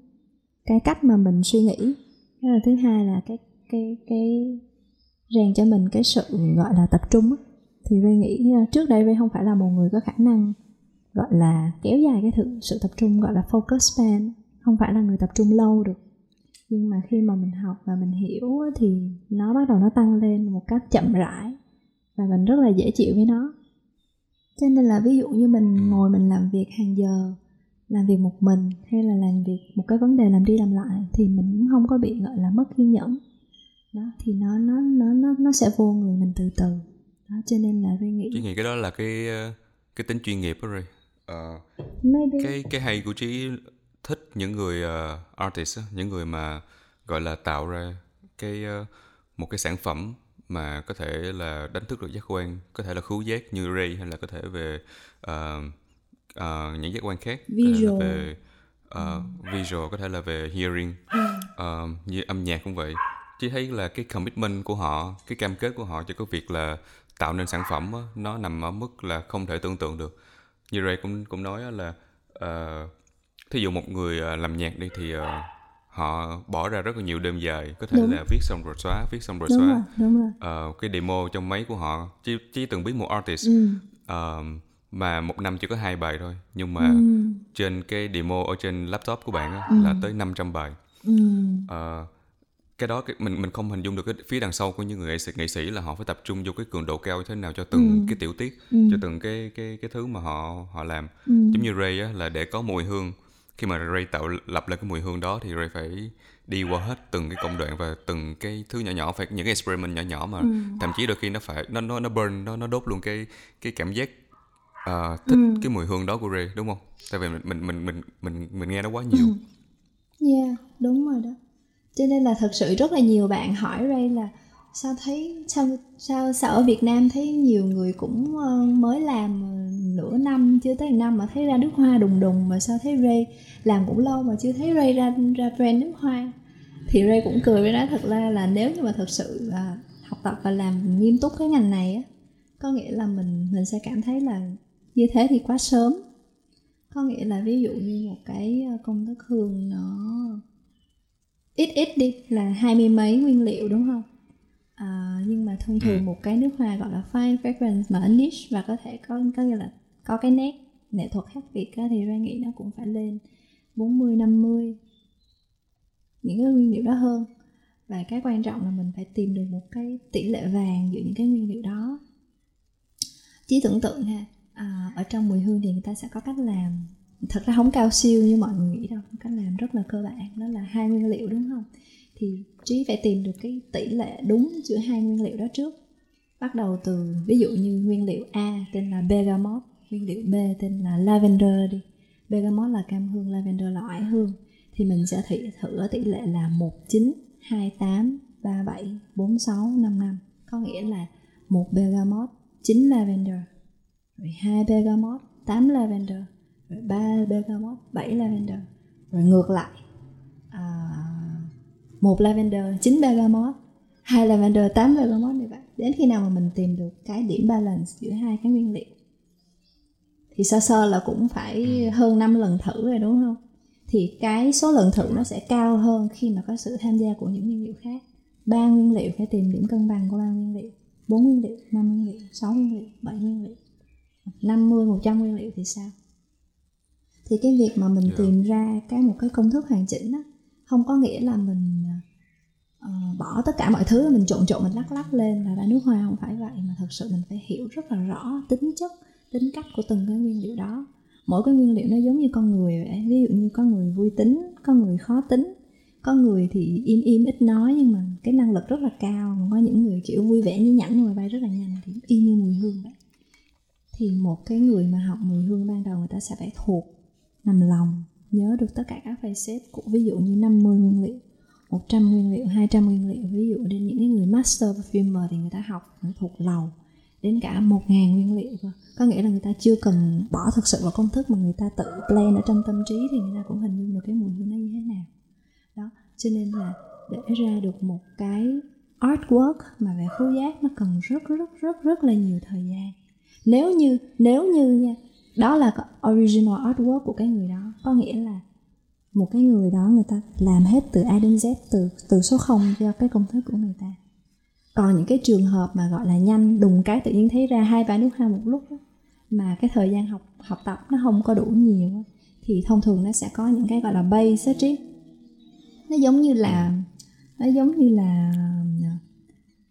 [0.65, 1.93] cái cách mà mình suy nghĩ.
[2.41, 3.37] Cái là thứ hai là cái
[3.69, 4.59] cái cái
[5.29, 6.21] rèn cho mình cái sự
[6.55, 7.37] gọi là tập trung á.
[7.89, 10.53] Thì Ray nghĩ à, trước đây Ray không phải là một người có khả năng
[11.13, 14.93] gọi là kéo dài cái thử, sự tập trung gọi là focus span không phải
[14.93, 15.99] là người tập trung lâu được.
[16.69, 20.15] Nhưng mà khi mà mình học và mình hiểu thì nó bắt đầu nó tăng
[20.15, 21.53] lên một cách chậm rãi
[22.17, 23.53] và mình rất là dễ chịu với nó
[24.61, 27.33] cho nên là ví dụ như mình ngồi mình làm việc hàng giờ
[27.89, 30.73] làm việc một mình hay là làm việc một cái vấn đề làm đi làm
[30.73, 33.17] lại thì mình cũng không có bị gọi là mất kiên nhẫn.
[33.93, 36.65] Đó thì nó nó nó nó nó sẽ vô người mình từ từ.
[37.29, 39.53] Đó cho nên là Ray nghĩ Chị nghĩ cái đó là cái ờ,
[39.95, 40.83] cái tính chuyên nghiệp đó Ray.
[41.31, 41.61] Uh,
[42.03, 42.37] Maybe.
[42.43, 43.49] cái cái hay của trí
[44.03, 46.61] thích những người uh, artist những người mà
[47.05, 47.97] gọi là tạo ra
[48.37, 48.87] cái uh,
[49.37, 50.13] một cái sản phẩm
[50.49, 53.75] mà có thể là đánh thức được giác quan có thể là khứu giác như
[53.75, 54.79] Ray hay là có thể về
[55.31, 55.63] uh,
[56.39, 58.01] uh, những giác quan khác visual.
[58.01, 58.35] về
[58.95, 60.95] uh, visual có thể là về hearing
[61.61, 62.93] uh, như âm nhạc cũng vậy.
[63.39, 66.51] Chỉ thấy là cái commitment của họ cái cam kết của họ cho cái việc
[66.51, 66.77] là
[67.19, 70.17] tạo nên sản phẩm đó, nó nằm ở mức là không thể tưởng tượng được.
[70.71, 71.93] Như Ray cũng cũng nói là
[72.45, 72.89] uh,
[73.49, 75.23] thí dụ một người làm nhạc đi thì uh,
[75.97, 78.11] họ bỏ ra rất là nhiều đêm dài có thể đúng.
[78.11, 80.69] là viết xong rồi xóa viết xong rồi đúng xóa rồi, đúng rồi.
[80.69, 83.69] Uh, cái demo trong máy của họ chỉ chỉ từng biết một artist ừ.
[84.13, 84.45] uh,
[84.91, 86.99] mà một năm chỉ có hai bài thôi nhưng mà ừ.
[87.53, 89.75] trên cái demo ở trên laptop của bạn á, ừ.
[89.83, 90.71] là tới 500 bài
[91.03, 91.13] ừ.
[91.63, 92.07] uh,
[92.77, 94.99] cái đó cái, mình mình không hình dung được cái phía đằng sau của những
[94.99, 97.23] người nghệ sĩ, nghệ sĩ là họ phải tập trung vô cái cường độ cao
[97.23, 98.05] thế nào cho từng ừ.
[98.07, 98.77] cái tiểu tiết ừ.
[98.91, 101.33] cho từng cái cái cái thứ mà họ họ làm ừ.
[101.33, 103.13] giống như Ray á là để có mùi hương
[103.57, 106.11] khi mà Ray tạo lập lên cái mùi hương đó thì Ray phải
[106.47, 109.45] đi qua hết từng cái công đoạn và từng cái thứ nhỏ nhỏ phải những
[109.45, 110.47] cái experiment nhỏ nhỏ mà ừ.
[110.81, 113.25] thậm chí đôi khi nó phải nó nó nó burn nó nó đốt luôn cái
[113.61, 114.09] cái cảm giác
[114.89, 115.55] uh, thích ừ.
[115.61, 116.77] cái mùi hương đó của Ray đúng không?
[117.11, 119.27] Tại vì mình mình mình mình mình mình nghe nó quá nhiều.
[120.19, 120.27] Ừ.
[120.27, 121.29] Yeah, đúng rồi đó
[121.95, 124.29] cho nên là thật sự rất là nhiều bạn hỏi Ray là
[124.81, 129.43] sao thấy, sao sao sao ở Việt Nam thấy nhiều người cũng ờ, mới làm
[129.95, 132.97] nửa năm, chưa tới năm mà thấy ra nước hoa đùng đùng mà sao thấy
[132.97, 133.25] Ray
[133.63, 136.31] làm cũng lâu mà chưa thấy Ray ra ra brand nước hoa?
[136.87, 139.77] Thì Ray cũng cười với nói thật ra là nếu như mà thật sự là
[140.03, 142.01] học tập và làm nghiêm túc cái ngành này á,
[142.59, 144.51] có nghĩa là mình mình sẽ cảm thấy là
[144.95, 145.93] như thế thì quá sớm.
[146.93, 149.97] Có nghĩa là ví dụ như một cái ờ, công thức hương nó
[151.55, 154.03] ít ít đi, là hai mươi mấy nguyên liệu đúng không?
[154.77, 156.03] À, nhưng mà thông thường ừ.
[156.03, 159.43] một cái nước hoa gọi là fine fragrance mà niche và có thể có có
[159.43, 159.71] nghĩa là
[160.05, 160.51] có cái nét
[160.91, 163.19] nghệ thuật khác biệt á, thì ra nghĩ nó cũng phải lên
[163.75, 164.75] 40 50
[166.21, 167.25] những cái nguyên liệu đó hơn.
[167.87, 170.99] Và cái quan trọng là mình phải tìm được một cái tỷ lệ vàng giữa
[170.99, 171.99] những cái nguyên liệu đó.
[173.45, 176.39] Chỉ tưởng tượng ha à, ở trong mùi hương thì người ta sẽ có cách
[176.39, 176.87] làm.
[177.29, 180.03] Thật ra không cao siêu như mọi người nghĩ đâu cách làm rất là cơ
[180.03, 181.63] bản đó là hai nguyên liệu đúng không
[182.19, 185.73] thì trí phải tìm được cái tỷ lệ đúng giữa hai nguyên liệu đó trước.
[186.39, 190.35] Bắt đầu từ ví dụ như nguyên liệu A tên là bergamot nguyên liệu B
[190.59, 191.81] tên là lavender đi.
[192.29, 194.31] Bergamot là cam hương lavender là oải hương.
[194.75, 200.17] Thì mình sẽ thử, thử ở tỷ lệ là 19 28 37 46 55
[200.51, 201.05] có nghĩa là
[201.49, 202.29] một bergamot
[202.63, 203.39] 9 lavender
[204.17, 206.17] rồi hai bergamot 8 lavender
[206.69, 208.59] rồi ba bergamot bảy lavender.
[209.11, 209.71] Rồi ngược lại
[212.01, 213.55] một lavender chín bergamot.
[214.03, 217.47] Hai lavender tám bergamot này vậy đến khi nào mà mình tìm được cái điểm
[217.47, 218.85] balance giữa hai cái nguyên liệu?
[220.35, 223.35] Thì sơ sơ là cũng phải hơn 5 lần thử rồi đúng không?
[223.87, 227.13] Thì cái số lần thử nó sẽ cao hơn khi mà có sự tham gia
[227.19, 228.03] của những nguyên liệu khác.
[228.45, 230.71] Ba nguyên liệu phải tìm điểm cân bằng của ba nguyên liệu.
[231.07, 233.55] Bốn nguyên liệu năm nguyên liệu sáu nguyên liệu bảy nguyên liệu.
[234.41, 235.89] 50, 100 nguyên liệu thì sao?
[237.25, 238.13] Thì cái việc mà mình Dạ.
[238.17, 240.23] tìm ra cái một cái công thức hoàn chỉnh á
[240.65, 241.83] không có nghĩa là mình
[242.87, 245.63] Ờ, bỏ tất cả mọi thứ, mình trộn trộn, mình lắc lắc lên là ra
[245.67, 248.71] nước hoa, không phải vậy mà thật sự mình phải hiểu rất là rõ tính
[248.75, 248.91] chất,
[249.31, 250.87] tính cách của từng cái nguyên liệu đó.
[251.25, 253.91] Mỗi cái nguyên liệu nó giống như con người vậy ví dụ như có người
[253.91, 255.53] vui tính, có người khó tính,
[256.01, 259.47] có người thì im im, ít nói nhưng mà cái năng lực rất là cao
[259.51, 261.93] có những người kiểu vui vẻ như nhảnh nhưng mà bay rất là nhanh thì
[262.07, 262.93] y như mùi hương vậy.
[263.97, 266.85] Thì một cái người mà học mùi hương ban đầu người ta sẽ phải thuộc
[267.43, 271.19] nằm lòng, nhớ được tất cả các facet của, ví dụ như 50 nguyên liệu.
[271.69, 273.23] 100 nguyên liệu 200 nguyên liệu.
[273.31, 276.69] Ví dụ đến những cái người master perfumer thì người ta học thuộc lầu
[277.21, 278.57] đến cả 1.000 nguyên liệu
[278.97, 281.53] có nghĩa là người ta chưa cần bỏ thực sự vào công thức mà người
[281.57, 284.15] ta tự plan ở trong tâm trí thì người ta cũng hình dung được cái
[284.15, 285.05] mùi hương nó như thế nào.
[285.75, 286.73] Đó, cho nên là
[287.11, 288.45] để ra được một cái
[288.99, 292.91] artwork mà về khứu giác nó cần rất rất rất rất là nhiều thời gian.
[293.45, 294.95] Nếu như nếu như nha,
[295.37, 295.71] đó là
[296.07, 297.73] original artwork của cái người đó.
[297.83, 298.39] Có nghĩa là
[299.13, 302.37] một cái người đó người ta làm hết từ A đến Z từ từ số
[302.37, 303.93] 0 cho cái công thức của người ta.
[304.75, 307.61] Còn những cái trường hợp mà gọi là nhanh đùng cái tự nhiên thấy ra
[307.61, 308.77] hai ba nước hoa một lúc đó,
[309.29, 312.03] mà cái thời gian học học tập nó không có đủ nhiều á,
[312.43, 314.69] thì thông thường nó sẽ có những cái gọi là base á
[315.89, 316.73] nó giống như là
[317.37, 318.33] nó giống như là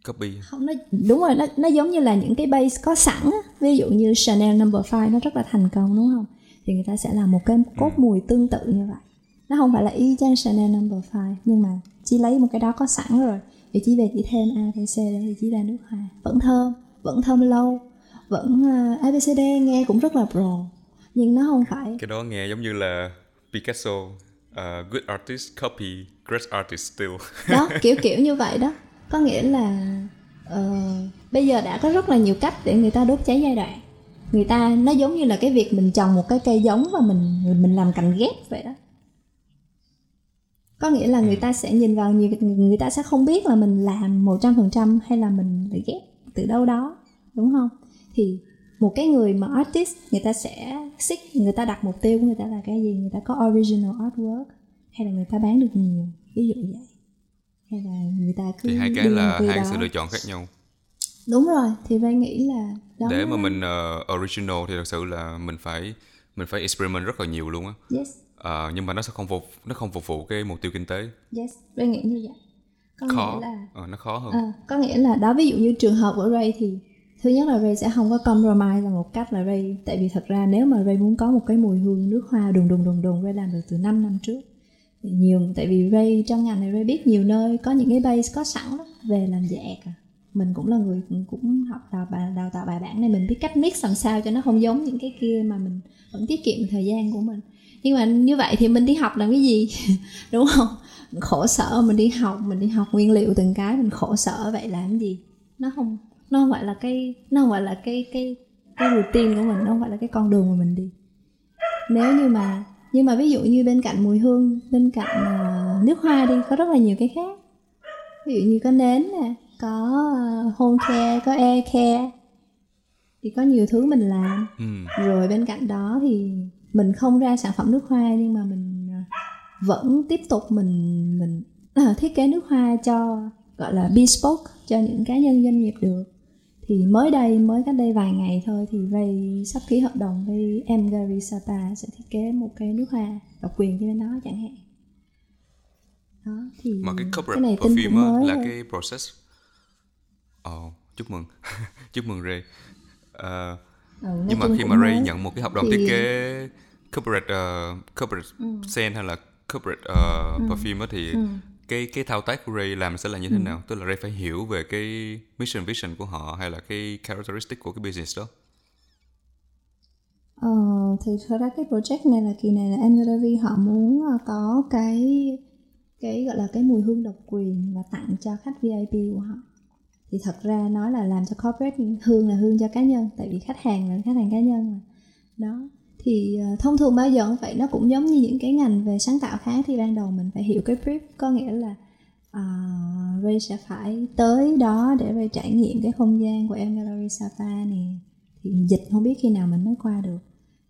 [0.07, 0.40] copy.
[0.40, 0.72] không nó
[1.09, 3.38] đúng rồi nó nó giống như là những cái base có sẵn á.
[3.61, 6.25] ví dụ như Chanel Number 5 nó rất là thành công đúng không?
[6.64, 9.01] Thì người ta sẽ làm một cái cốt mùi tương tự như vậy
[9.49, 11.69] nó không phải là y chang Chanel Number 5 nhưng mà
[12.05, 13.39] chỉ lấy một cái đó có sẵn rồi.
[13.73, 16.01] Thì chỉ về chỉ thêm A, B, C để thì chỉ ra nước hoa.
[16.23, 17.81] Vẫn thơm vẫn thơm lâu
[18.29, 20.59] vẫn uh, ABCD nghe cũng rất là pro
[21.15, 23.11] nhưng nó không phải cái đó nghe giống như là
[23.53, 27.11] Picasso uh, good artist copy great artist still
[27.51, 28.73] đó kiểu kiểu như vậy đó.
[29.11, 29.97] Có nghĩa là
[30.51, 30.73] ờ,
[31.33, 33.81] bây giờ đã có rất là nhiều cách để người ta đốt cháy giai đoạn.
[34.33, 37.01] Người ta nó giống như là cái việc mình trồng một cái cây giống và
[37.01, 38.75] mình mình làm cành ghép vậy đó
[40.79, 43.57] có nghĩa là người ta sẽ nhìn vào nhiều người ta sẽ không biết là
[43.57, 46.03] mình làm một trăm phần trăm hay là mình phải ghép
[46.35, 46.97] từ đâu đó
[47.35, 47.69] đúng không?
[48.15, 48.41] Thì
[48.79, 52.27] một cái người mà artist người ta sẽ xích người ta đặt mục tiêu của
[52.27, 52.95] người ta là cái gì?
[52.95, 54.45] Người ta có original artwork
[54.91, 56.07] hay là người ta bán được nhiều?
[56.37, 56.87] Ví dụ vậy.
[57.71, 59.65] Hay là người ta cứ thì hai cái là hai đó.
[59.71, 60.47] sự lựa chọn khác nhau.
[61.29, 65.05] Đúng rồi thì Ray nghĩ là đó để mà mình uh, original thì thật sự
[65.05, 65.95] là mình phải
[66.37, 67.73] mình phải experiment rất là nhiều luôn á.
[67.91, 70.70] Yes Ờ, nhưng mà nó sẽ không phục nó không phục vụ cái mục tiêu
[70.75, 70.96] kinh tế.
[71.37, 72.37] Yes Ray nghĩ như vậy.
[73.01, 73.35] Có khó.
[73.35, 74.33] nghĩa là Ờ, nó khó hơn.
[74.33, 76.79] À, có nghĩa là đó ví dụ như trường hợp của Ray thì
[77.22, 80.09] thứ nhất là Ray sẽ không có compromise là một cách là Ray tại vì
[80.09, 82.85] thật ra nếu mà Ray muốn có một cái mùi hương nước hoa đùng đùng
[82.85, 84.40] đùng đùng Ray làm được từ 5 năm trước.
[85.03, 88.01] Thì nhiều tại vì Ray trong ngành này Ray biết nhiều nơi có những cái
[88.01, 89.92] base có sẵn đó, về làm dẹt à
[90.35, 93.27] mình cũng là người cũng, cũng học đào, bài- đào tạo bài bản này mình
[93.29, 95.81] biết cách mix làm sao cho nó không giống những cái kia mà mình
[96.12, 97.40] vẫn tiết kiệm thời gian của mình
[97.83, 99.69] nhưng mà như vậy thì mình đi học làm cái gì?
[100.33, 100.69] Đúng không?
[101.21, 104.51] Khổ sở mình đi học mình đi học nguyên liệu từng cái mình khổ sở
[104.53, 105.19] vậy làm cái gì?
[105.59, 105.99] Nó không
[106.31, 108.37] nó không phải là cái nó không phải là cái cái
[108.77, 110.91] cái routine của mình nó không phải là cái con đường mà mình đi.
[111.91, 115.81] Nếu như mà nhưng mà ví dụ như bên cạnh mùi hương bên cạnh ờ,
[115.85, 117.39] nước hoa đi có rất là nhiều cái khác.
[118.27, 120.05] Ví dụ như có nến nè có
[120.49, 122.11] uh, home care có air care
[123.23, 124.47] thì có nhiều thứ mình làm.
[124.59, 124.65] Ừ.
[125.05, 126.33] rồi bên cạnh đó thì
[126.72, 129.05] mình không ra sản phẩm nước hoa nhưng mà mình à,
[129.61, 131.42] vẫn tiếp tục mình mình
[131.74, 133.20] à, thiết kế nước hoa cho
[133.57, 136.05] gọi là bespoke cho những cá nhân doanh nghiệp được.
[136.68, 140.24] Thì mới đây mới cách đây vài ngày thôi thì Ray sắp ký hợp đồng
[140.26, 143.98] với em Gary Sapa sẽ thiết kế một cái nước hoa độc quyền cho bên
[143.98, 144.57] đó chẳng hạn.
[146.24, 148.44] Đó thì mà cái cái corporate này tin cũng perfume mới là thôi.
[148.46, 149.11] cái process.
[150.42, 151.24] Ồ, chúc mừng.
[151.92, 152.42] Chúc mừng Ray.
[153.12, 153.59] Ờ,
[154.03, 156.49] Ừ, nhưng mà khi mà Ray nhận một cái hợp đồng Thì- thiết kế
[156.97, 158.29] corporate uh, corporate
[158.69, 159.17] scent hay là
[159.53, 161.15] corporate uh, perfume á thì
[161.69, 163.63] cái cái thao tác của Ray làm sẽ là như thế nào?
[163.69, 164.85] Tức là Ray phải hiểu về cái
[165.39, 168.27] mission vision của họ hay là cái characteristic của cái business đó?
[170.41, 170.51] Ờ,
[171.05, 174.63] thì thật ra cái project này là kỳ này là Emiravi họ muốn ờ, có
[174.71, 174.99] cái
[176.01, 179.35] cái gọi là cái mùi hương độc quyền và tặng cho khách VIP của họ
[180.16, 183.09] thì thật ra nói là làm cho corporate nhưng hương là hương cho cá nhân
[183.16, 184.81] tại vì khách hàng là khách hàng cá nhân mà.
[185.37, 185.68] Đó.
[185.98, 188.85] Thì ờ, thông thường bao giờ cũng vậy nó cũng giống như những cái ngành
[188.85, 191.74] về sáng tạo khác thì ban đầu mình phải hiểu cái brief có nghĩa là
[192.31, 196.76] uh, Ray sẽ phải tới đó để Ray trải nghiệm cái không gian của em
[196.76, 198.00] Gallery Sapa này
[198.42, 200.18] thì dịch không biết khi nào mình mới qua được.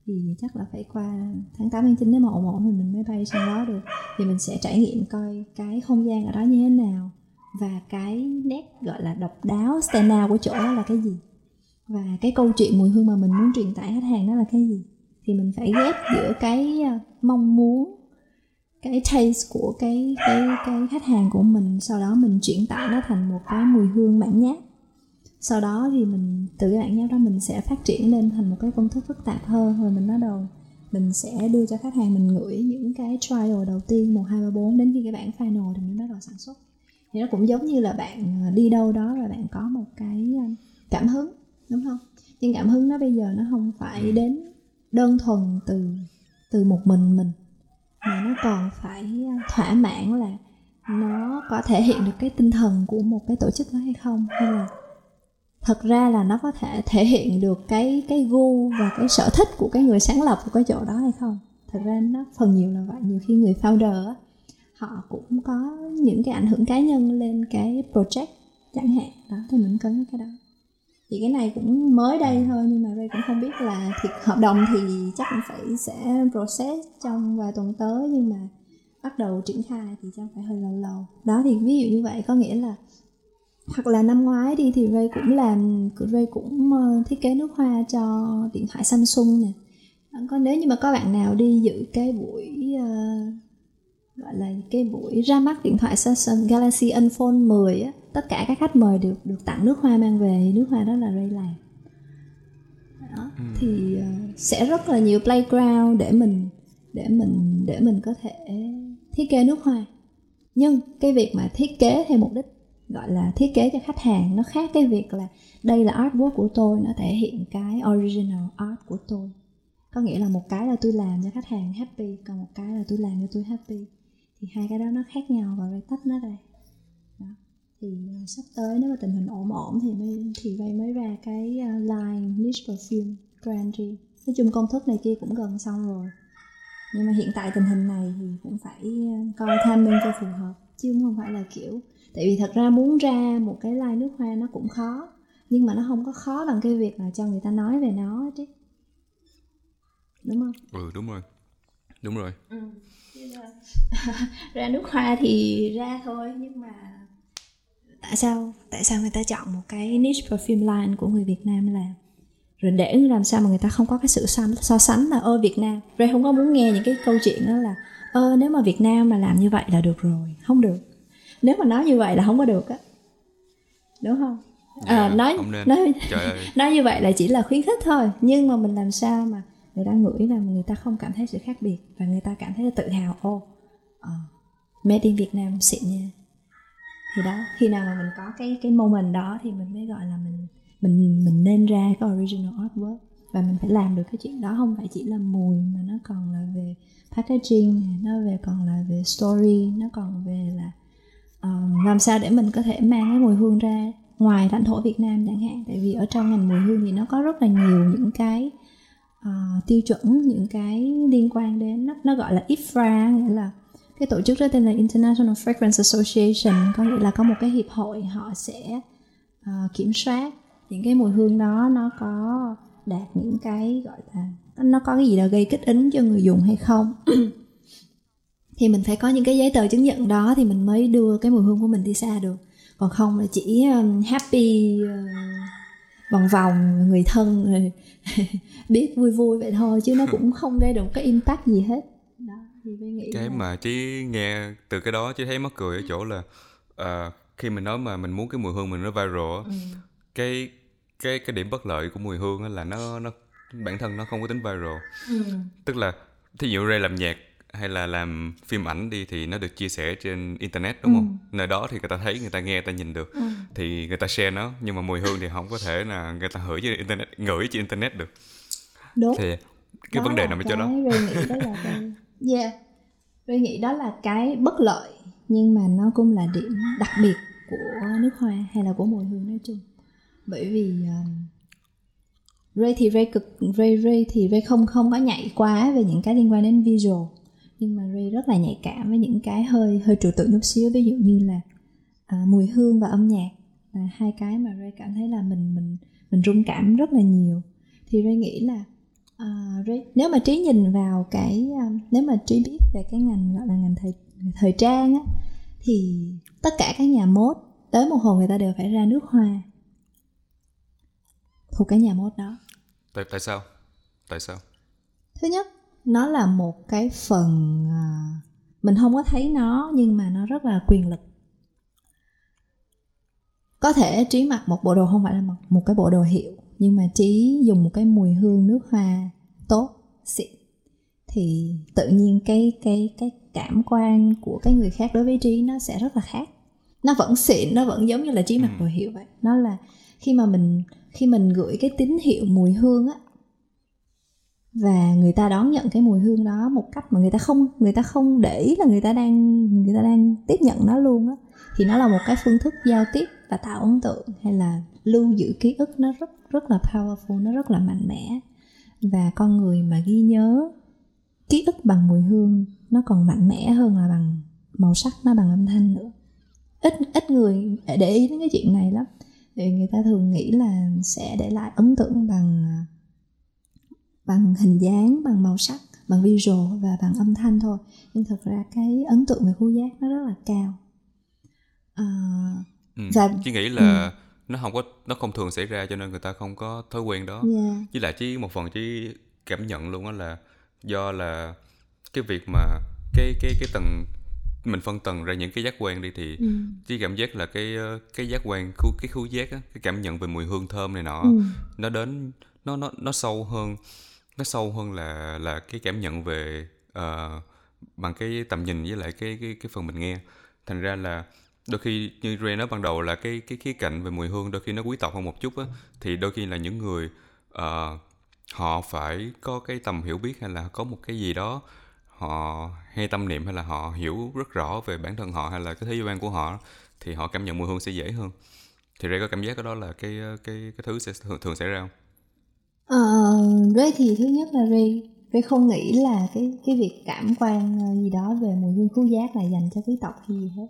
[0.06, 2.92] Thì chắc là phải qua tháng 8 tháng 9 nếu mà ổn ổn thì mình
[2.92, 3.80] mới bay sang đó được.
[4.18, 7.10] Thì mình sẽ trải nghiệm coi cái không gian ở đó như thế nào
[7.60, 11.16] và cái nét gọi là độc đáo stand out của chỗ đó là cái gì?
[11.88, 14.44] Và cái câu chuyện mùi hương mà mình muốn truyền tải khách hàng đó là
[14.52, 14.84] cái gì?
[15.24, 17.94] Thì mình phải ghép giữa cái ờ, mong muốn,
[18.82, 22.88] cái taste của cái cái cái khách hàng của mình, sau đó mình chuyển tải
[22.88, 24.56] nó thành một cái mùi hương bản nháp
[25.48, 28.50] sau đó thì mình, từ cái bản nháp đó mình sẽ phát triển lên thành
[28.50, 29.82] một cái công thức phức tạp hơn.
[29.82, 30.46] Rồi mình bắt đầu
[30.92, 34.40] mình sẽ đưa cho khách hàng mình ngửi những cái trial đầu tiên, một, hai,
[34.40, 34.78] ba, bốn.
[34.78, 36.54] Đến khi cái bản final thì mình bắt đầu sản xuất
[37.12, 39.84] thì nó cũng giống như là bạn à, đi đâu đó và bạn có một
[39.96, 40.46] cái à,
[40.90, 41.32] cảm hứng
[41.70, 41.98] đúng không?
[42.40, 44.40] Nhưng cảm hứng nó bây giờ nó không phải đến
[44.92, 45.88] đơn thuần từ
[46.50, 47.32] từ một mình mình
[48.06, 50.36] mà nó còn phải à, thỏa mãn là
[50.88, 53.94] nó có thể hiện được cái tinh thần của một cái tổ chức đó hay
[53.94, 54.26] không?
[54.30, 54.68] Hay là
[55.60, 59.28] thật ra là nó có thể thể hiện được cái cái gu và cái sở
[59.34, 61.38] thích của cái người sáng lập của cái chỗ đó hay không?
[61.72, 63.00] Thật ra nó phần nhiều là vậy.
[63.02, 64.14] Nhiều khi người founder á
[64.78, 68.26] họ cũng có những cái ảnh hưởng cá nhân lên cái project
[68.74, 69.10] chẳng hạn.
[69.30, 70.26] Đó thì mình cân cái đó.
[71.10, 74.12] Thì cái này cũng mới đây thôi nhưng mà Ray cũng không biết là thiệt
[74.24, 78.48] hợp đồng thì chắc cũng phải sẽ process trong vài tuần tới nhưng mà
[79.02, 81.06] bắt đầu triển khai thì chắc phải hơi lâu lâu.
[81.24, 82.74] Đó thì ví dụ như vậy có nghĩa là
[83.66, 87.52] hoặc là năm ngoái đi thì Ray cũng làm Ray cũng ờ, thiết kế nước
[87.56, 89.52] hoa cho điện thoại Samsung nè.
[90.12, 93.34] Ờ, có nếu như mà có bạn nào đi dự cái buổi uh,
[94.16, 98.44] gọi là cái buổi ra mắt điện thoại Samsung Galaxy Unfold 10 á tất cả
[98.48, 101.30] các khách mời được được tặng nước hoa mang về nước hoa đó là Ray
[101.30, 101.54] làm
[103.16, 103.30] đó.
[103.38, 103.44] Ừ.
[103.58, 106.48] thì uh, sẽ rất là nhiều playground để mình
[106.92, 108.32] để mình để mình có thể
[109.12, 109.86] thiết kế nước hoa
[110.54, 112.46] nhưng cái việc mà thiết kế theo mục đích
[112.88, 115.28] gọi là thiết kế cho khách hàng nó khác cái việc là
[115.62, 119.30] đây là artwork của tôi nó thể hiện cái original art của tôi
[119.94, 122.66] có nghĩa là một cái là tôi làm cho khách hàng happy còn một cái
[122.66, 123.84] là tôi làm cho tôi happy
[124.40, 126.36] thì hai cái đó nó khác nhau và Ray tách nó ra
[127.18, 127.26] đó.
[127.80, 130.92] thì uh, sắp tới nếu mà tình hình ổn ổn thì mới thì Ray mới
[130.92, 133.96] ra cái uh, line niche perfume Grandry
[134.26, 136.06] nói chung công thức này kia cũng gần xong rồi.
[136.94, 140.26] Nhưng mà hiện tại tình hình này thì cũng phải uh, coi timing cho phù
[140.26, 141.80] hợp chứ không phải là kiểu
[142.14, 145.08] tại vì thật ra muốn ra một cái line nước hoa nó cũng khó
[145.50, 147.90] nhưng mà nó không có khó bằng cái việc là cho người ta nói về
[147.90, 148.44] nó chứ.
[150.22, 150.52] Đúng không?
[150.72, 151.22] Ừ đúng rồi.
[152.02, 152.32] Đúng rồi.
[152.48, 152.60] Ừ.
[154.54, 156.72] ra nước hoa thì ra thôi nhưng mà
[158.02, 161.40] tại sao tại sao người ta chọn một cái niche perfume line của người Việt
[161.46, 161.94] Nam làm
[162.58, 165.18] rồi để làm sao mà người ta không có cái sự so, so sánh là
[165.18, 165.80] ơ Việt Nam.
[165.98, 167.74] Ray không có muốn nghe những cái câu chuyện đó là
[168.12, 170.34] ơ nếu mà Việt Nam mà làm như vậy là được rồi.
[170.42, 170.78] Không được.
[171.42, 172.76] Nếu mà nói như vậy là không có được á.
[174.02, 174.38] Đúng không?
[174.86, 175.68] Dạ, à, nói không nên.
[175.68, 175.92] nói
[176.56, 179.42] nói như vậy là chỉ là khuyến khích thôi nhưng mà mình làm sao mà
[179.76, 182.34] người ta ngửi là người ta không cảm thấy sự khác biệt và người ta
[182.34, 183.16] cảm thấy tự hào.
[183.20, 183.42] Ô oh,
[183.98, 184.10] uh,
[184.84, 186.10] made in Việt Nam xịn nha.
[187.16, 190.06] Thì đó khi nào mà mình có cái cái moment đó thì mình mới gọi
[190.06, 190.46] là mình
[190.80, 192.98] mình mình nên ra cái original artwork
[193.32, 194.54] và mình phải làm được cái chuyện đó.
[194.56, 196.74] Không phải chỉ là mùi mà nó còn là về
[197.16, 200.72] packaging nó về còn là về story nó còn về là
[201.48, 204.80] uh, làm sao để mình có thể mang cái mùi hương ra ngoài lãnh thổ
[204.80, 205.64] Việt Nam chẳng hạn.
[205.66, 208.50] Tại vì ở trong ngành mùi hương thì nó có rất là nhiều những cái
[209.20, 213.50] uh, tiêu chuẩn những cái liên quan đến nó, nó gọi là IFRA nghĩa là
[213.98, 217.50] cái tổ chức đó tên là International Fragrance Association có nghĩa là có một cái
[217.50, 218.80] hiệp hội họ sẽ
[219.40, 220.32] uh, kiểm soát
[220.70, 224.28] những cái mùi hương đó nó có đạt những cái gọi là
[224.62, 226.94] nó có cái gì đó gây kích ứng cho người dùng hay không.
[228.58, 231.18] Thì mình phải có những cái giấy tờ chứng nhận đó thì mình mới đưa
[231.18, 232.36] cái mùi hương của mình đi xa được.
[232.78, 235.10] Còn không là chỉ um, happy uh,
[236.10, 237.72] vòng vòng người thân rồi
[238.68, 241.80] biết vui vui vậy thôi chứ nó cũng không gây được cái impact gì hết
[242.18, 243.34] đó thì nghĩ cái là...
[243.34, 246.22] mà chỉ nghe từ cái đó chỉ thấy mắc cười ở chỗ là
[246.82, 249.52] uh, khi mình nói mà mình muốn cái mùi hương mình nó viral ừ.
[250.14, 250.50] cái
[251.02, 253.10] cái cái điểm bất lợi của mùi hương là nó nó
[253.52, 254.78] bản thân nó không có tính viral
[255.08, 255.22] ừ.
[255.64, 255.92] tức là
[256.38, 257.16] thí dụ Ray làm nhạc
[257.58, 260.96] hay là làm phim ảnh đi thì nó được chia sẻ trên internet đúng ừ.
[260.96, 261.18] không?
[261.32, 263.14] Nơi đó thì người ta thấy người ta nghe người ta nhìn được.
[263.14, 263.20] Ừ.
[263.54, 266.28] thì người ta share nó nhưng mà mùi hương thì không có thể là người
[266.28, 268.10] ta ngửi trên internet ngửi trên internet được.
[268.96, 269.14] Đúng.
[269.18, 269.36] Thì
[269.92, 270.70] cái đó vấn đề nằm ở chỗ đó.
[270.90, 271.92] Ray nghĩ đó là cái
[272.32, 272.54] yeah.
[273.26, 274.90] Ray nghĩ đó là cái bất lợi
[275.28, 277.16] nhưng mà nó cũng là điểm đặc biệt
[277.50, 279.58] của nước hoa hay là của mùi hương nói chung.
[280.26, 281.26] Bởi vì um,
[282.54, 286.02] Ray thì Ray cực Ray Ray thì Ray không không có nhảy quá về những
[286.02, 287.06] cái liên quan đến visual
[287.58, 290.40] nhưng mà Ray rất là nhạy cảm với những cái hơi hơi trừu tượng chút
[290.42, 290.70] xíu.
[290.74, 291.40] Ví dụ như là
[292.06, 293.30] à, mùi hương và âm nhạc
[293.72, 295.76] là hai cái mà Ray cảm thấy là mình mình
[296.10, 297.42] mình rung cảm rất là nhiều.
[297.86, 298.64] Thì Ray nghĩ là
[299.22, 303.00] uh, Ray, nếu mà trí nhìn vào cái um, nếu mà trí biết về cái
[303.00, 303.92] ngành gọi là ngành thời
[304.34, 305.00] thời trang á
[305.60, 306.04] thì
[306.42, 307.36] tất cả các nhà mốt
[307.70, 309.42] tới một hồi người ta đều phải ra nước hoa
[311.52, 312.38] thuộc cái nhà mốt đó.
[312.94, 313.40] Tại tại sao?
[314.08, 314.36] Tại sao?
[315.20, 315.46] Thứ nhất
[315.86, 318.24] nó là một cái phần uh,
[318.62, 321.00] mình không có thấy nó nhưng mà nó rất là quyền lực.
[323.60, 326.02] Có thể trí mặc một bộ đồ không phải là một, một cái bộ đồ
[326.02, 329.10] hiệu nhưng mà trí dùng một cái mùi hương nước hoa
[329.48, 329.70] tốt
[330.04, 330.30] xịn.
[331.08, 335.42] Thì tự nhiên cái cái cái cảm quan của cái người khác đối với trí
[335.42, 336.28] nó sẽ rất là khác.
[336.82, 338.64] Nó vẫn xịn nó vẫn giống như là trí mặc ừ.
[338.64, 339.04] đồ hiệu vậy.
[339.22, 339.56] Nó là
[339.98, 342.94] khi mà mình khi mình gửi cái tín hiệu mùi hương á
[344.62, 347.46] và người ta đón nhận cái mùi hương đó một cách mà người ta không,
[347.58, 350.78] người ta không để ý là người ta đang, người ta đang tiếp nhận nó
[350.78, 351.16] luôn á.
[351.56, 354.62] Thì nó là một cái phương thức giao tiếp và tạo ấn tượng hay là
[354.84, 358.20] lưu giữ ký ức nó rất rất là powerful, nó rất là mạnh mẽ.
[358.82, 360.50] Và con người mà ghi nhớ
[361.28, 364.20] ký ức bằng mùi hương nó còn mạnh mẽ hơn là bằng
[364.58, 365.90] màu sắc, nó bằng âm thanh nữa.
[366.60, 368.84] Ít ít người để ý đến cái chuyện này lắm.
[369.36, 372.64] Thì người ta thường nghĩ là sẽ để lại ấn tượng bằng à,
[374.06, 377.58] bằng hình dáng bằng màu sắc bằng visual và bằng âm thanh thôi
[377.94, 380.54] nhưng thực ra cái ấn tượng về khu giác nó rất là cao
[381.74, 381.84] à,
[382.76, 383.90] ừ, và chỉ nghĩ là ừ.
[384.28, 386.82] nó không có nó không thường xảy ra cho nên người ta không có thói
[386.82, 387.26] quen đó yeah.
[387.34, 387.66] Dạ.
[387.72, 388.88] với lại chỉ một phần chỉ
[389.26, 390.16] cảm nhận luôn đó là
[390.62, 391.34] do là
[391.92, 392.40] cái việc mà
[392.92, 393.84] cái cái cái tầng
[394.44, 396.26] mình phân tầng ra những cái giác quan đi thì ừ.
[396.66, 397.54] chỉ cảm giác là cái
[397.94, 400.74] cái giác quan khu cái khu giác á, cái cảm nhận về mùi hương thơm
[400.74, 401.22] này nọ ừ.
[401.58, 402.12] nó đến
[402.44, 403.56] nó nó nó sâu hơn
[404.16, 406.48] nó sâu hơn là là cái cảm nhận về
[406.78, 407.22] uh,
[407.76, 409.98] bằng cái tầm nhìn với lại cái cái cái phần mình nghe.
[410.46, 411.04] Thành ra là
[411.48, 414.30] đôi khi như Ray nói ban đầu là cái cái khía cạnh về mùi hương
[414.30, 415.44] đôi khi nó quý tộc hơn một chút á.
[415.80, 416.90] Thì đôi khi là những người
[417.38, 417.80] uh,
[418.32, 421.42] họ phải có cái tầm hiểu biết hay là có một cái gì đó
[421.86, 425.40] họ hay tâm niệm hay là họ hiểu rất rõ về bản thân họ hay
[425.40, 426.38] là cái thế giới quan của họ
[426.80, 428.10] thì họ cảm nhận mùi hương sẽ dễ hơn.
[428.80, 431.36] Thì Ray có cảm giác cái đó là cái cái cái thứ sẽ thường, thường
[431.36, 431.85] xảy ra không?
[432.66, 432.78] Ờ,
[433.56, 437.58] Ray thì thứ nhất là Ray Ray không nghĩ là cái cái việc cảm quan
[437.60, 440.28] ờ, gì đó về mùi hương khứu giác là dành cho quý tộc hay gì
[440.36, 440.46] hết.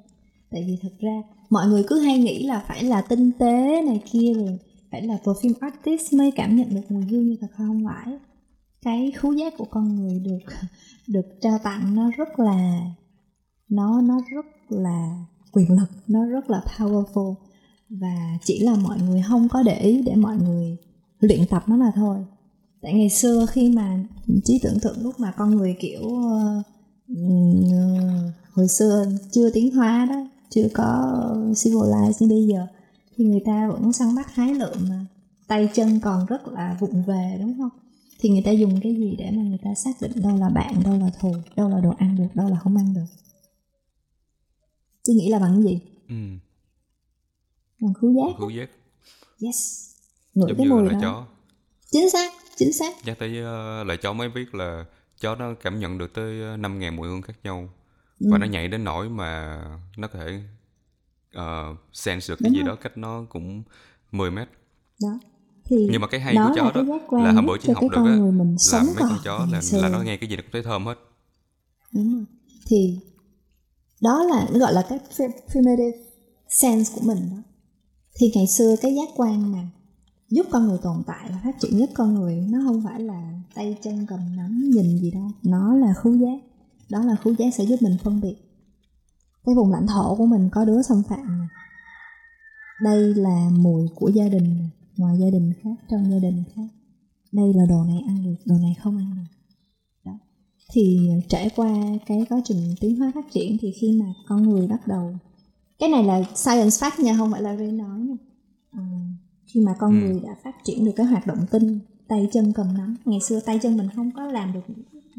[0.51, 4.03] Tại vì thật ra mọi người cứ hay nghĩ là phải là tinh tế này
[4.13, 4.59] kia rồi
[4.91, 8.19] phải là perfume artist mới cảm nhận được mùi hương như thật không phải.
[8.83, 10.55] Cái khứu giác của con người được
[11.09, 12.81] được trao tặng nó rất là
[13.69, 17.35] nó nó rất là quyền lực nó rất là powerful.
[17.91, 20.77] Và chỉ là mọi người không có để ý để mọi người
[21.21, 22.19] luyện tập nó mà thôi.
[22.81, 23.99] Tại ngày xưa khi mà
[24.45, 26.67] trí tưởng tượng lúc mà con người kiểu uh,
[28.53, 30.85] hồi xưa chưa tiến hóa đó chưa có
[31.55, 32.67] civilized như bây giờ
[33.17, 35.07] thì người ta vẫn săn bắt hái lượm mà.
[35.47, 37.71] Tay chân còn rất là vụng về đúng không?
[38.21, 40.83] Thì người ta dùng cái gì để mà người ta xác định đâu là bạn
[40.85, 43.07] đâu là thù đâu là đồ ăn được đâu là không ăn được?
[45.05, 45.81] Chị nghĩ là bằng cái gì?
[46.09, 46.15] Ừ.
[47.81, 48.37] bằng khứu giác.
[48.39, 48.71] Khứu giác.
[49.41, 49.96] Yes
[50.37, 51.27] ngửi cái mùi đó chó.
[51.91, 53.43] chính xác chính xác nhắc tới
[53.95, 54.85] uh, chó mới biết là
[55.21, 57.69] chó nó cảm nhận được tới năm ngàn mùi hương khác nhau
[58.21, 58.27] ừ.
[58.31, 59.61] và nó nhạy đến nỗi mà
[59.97, 60.41] nó có thể
[61.37, 62.69] uh, sense được cái Đúng gì rồi.
[62.69, 63.63] đó cách nó cũng
[64.13, 64.49] 10 mét
[65.03, 65.19] đó
[65.65, 66.83] thì nhưng mà cái hay của chó đó
[67.23, 68.17] là hôm bữa chị học được á
[68.73, 70.99] là mấy con chó là, là nó nghe cái gì nó cũng thấy thơm hết
[71.93, 72.25] Đúng rồi.
[72.67, 72.99] thì
[74.01, 74.99] đó là gọi là cái
[75.53, 75.99] primitive
[76.49, 77.43] sense của mình đó
[78.15, 79.59] thì ngày xưa cái giác quan mà
[80.31, 82.37] giúp con người tồn tại và phát triển nhất con người.
[82.51, 85.31] Nó không phải là tay chân cầm nắm nhìn gì đâu.
[85.43, 86.39] Nó là khứu giác.
[86.91, 88.37] Đó là khứu giác sẽ giúp mình phân biệt.
[89.45, 91.49] Cái vùng lãnh thổ của mình có đứa xâm phạm này
[92.81, 96.67] đây là mùi của gia đình này ngoài gia đình khác trong gia đình khác.
[97.33, 99.37] Đây là đồ này ăn được đồ này không ăn được.
[100.05, 100.19] Đó.
[100.73, 101.75] Thì trải qua
[102.07, 105.15] cái quá trình tiến hóa phát triển thì khi mà con người bắt đầu
[105.79, 108.17] cái này là science fact nha không phải là Ray nói nha.
[108.71, 108.83] À,
[109.47, 110.07] khi mà con ừ.
[110.07, 111.79] người đã phát triển được cái hoạt động tinh
[112.09, 112.97] tay chân cầm nắm.
[113.05, 114.75] Ngày xưa tay chân mình không có làm được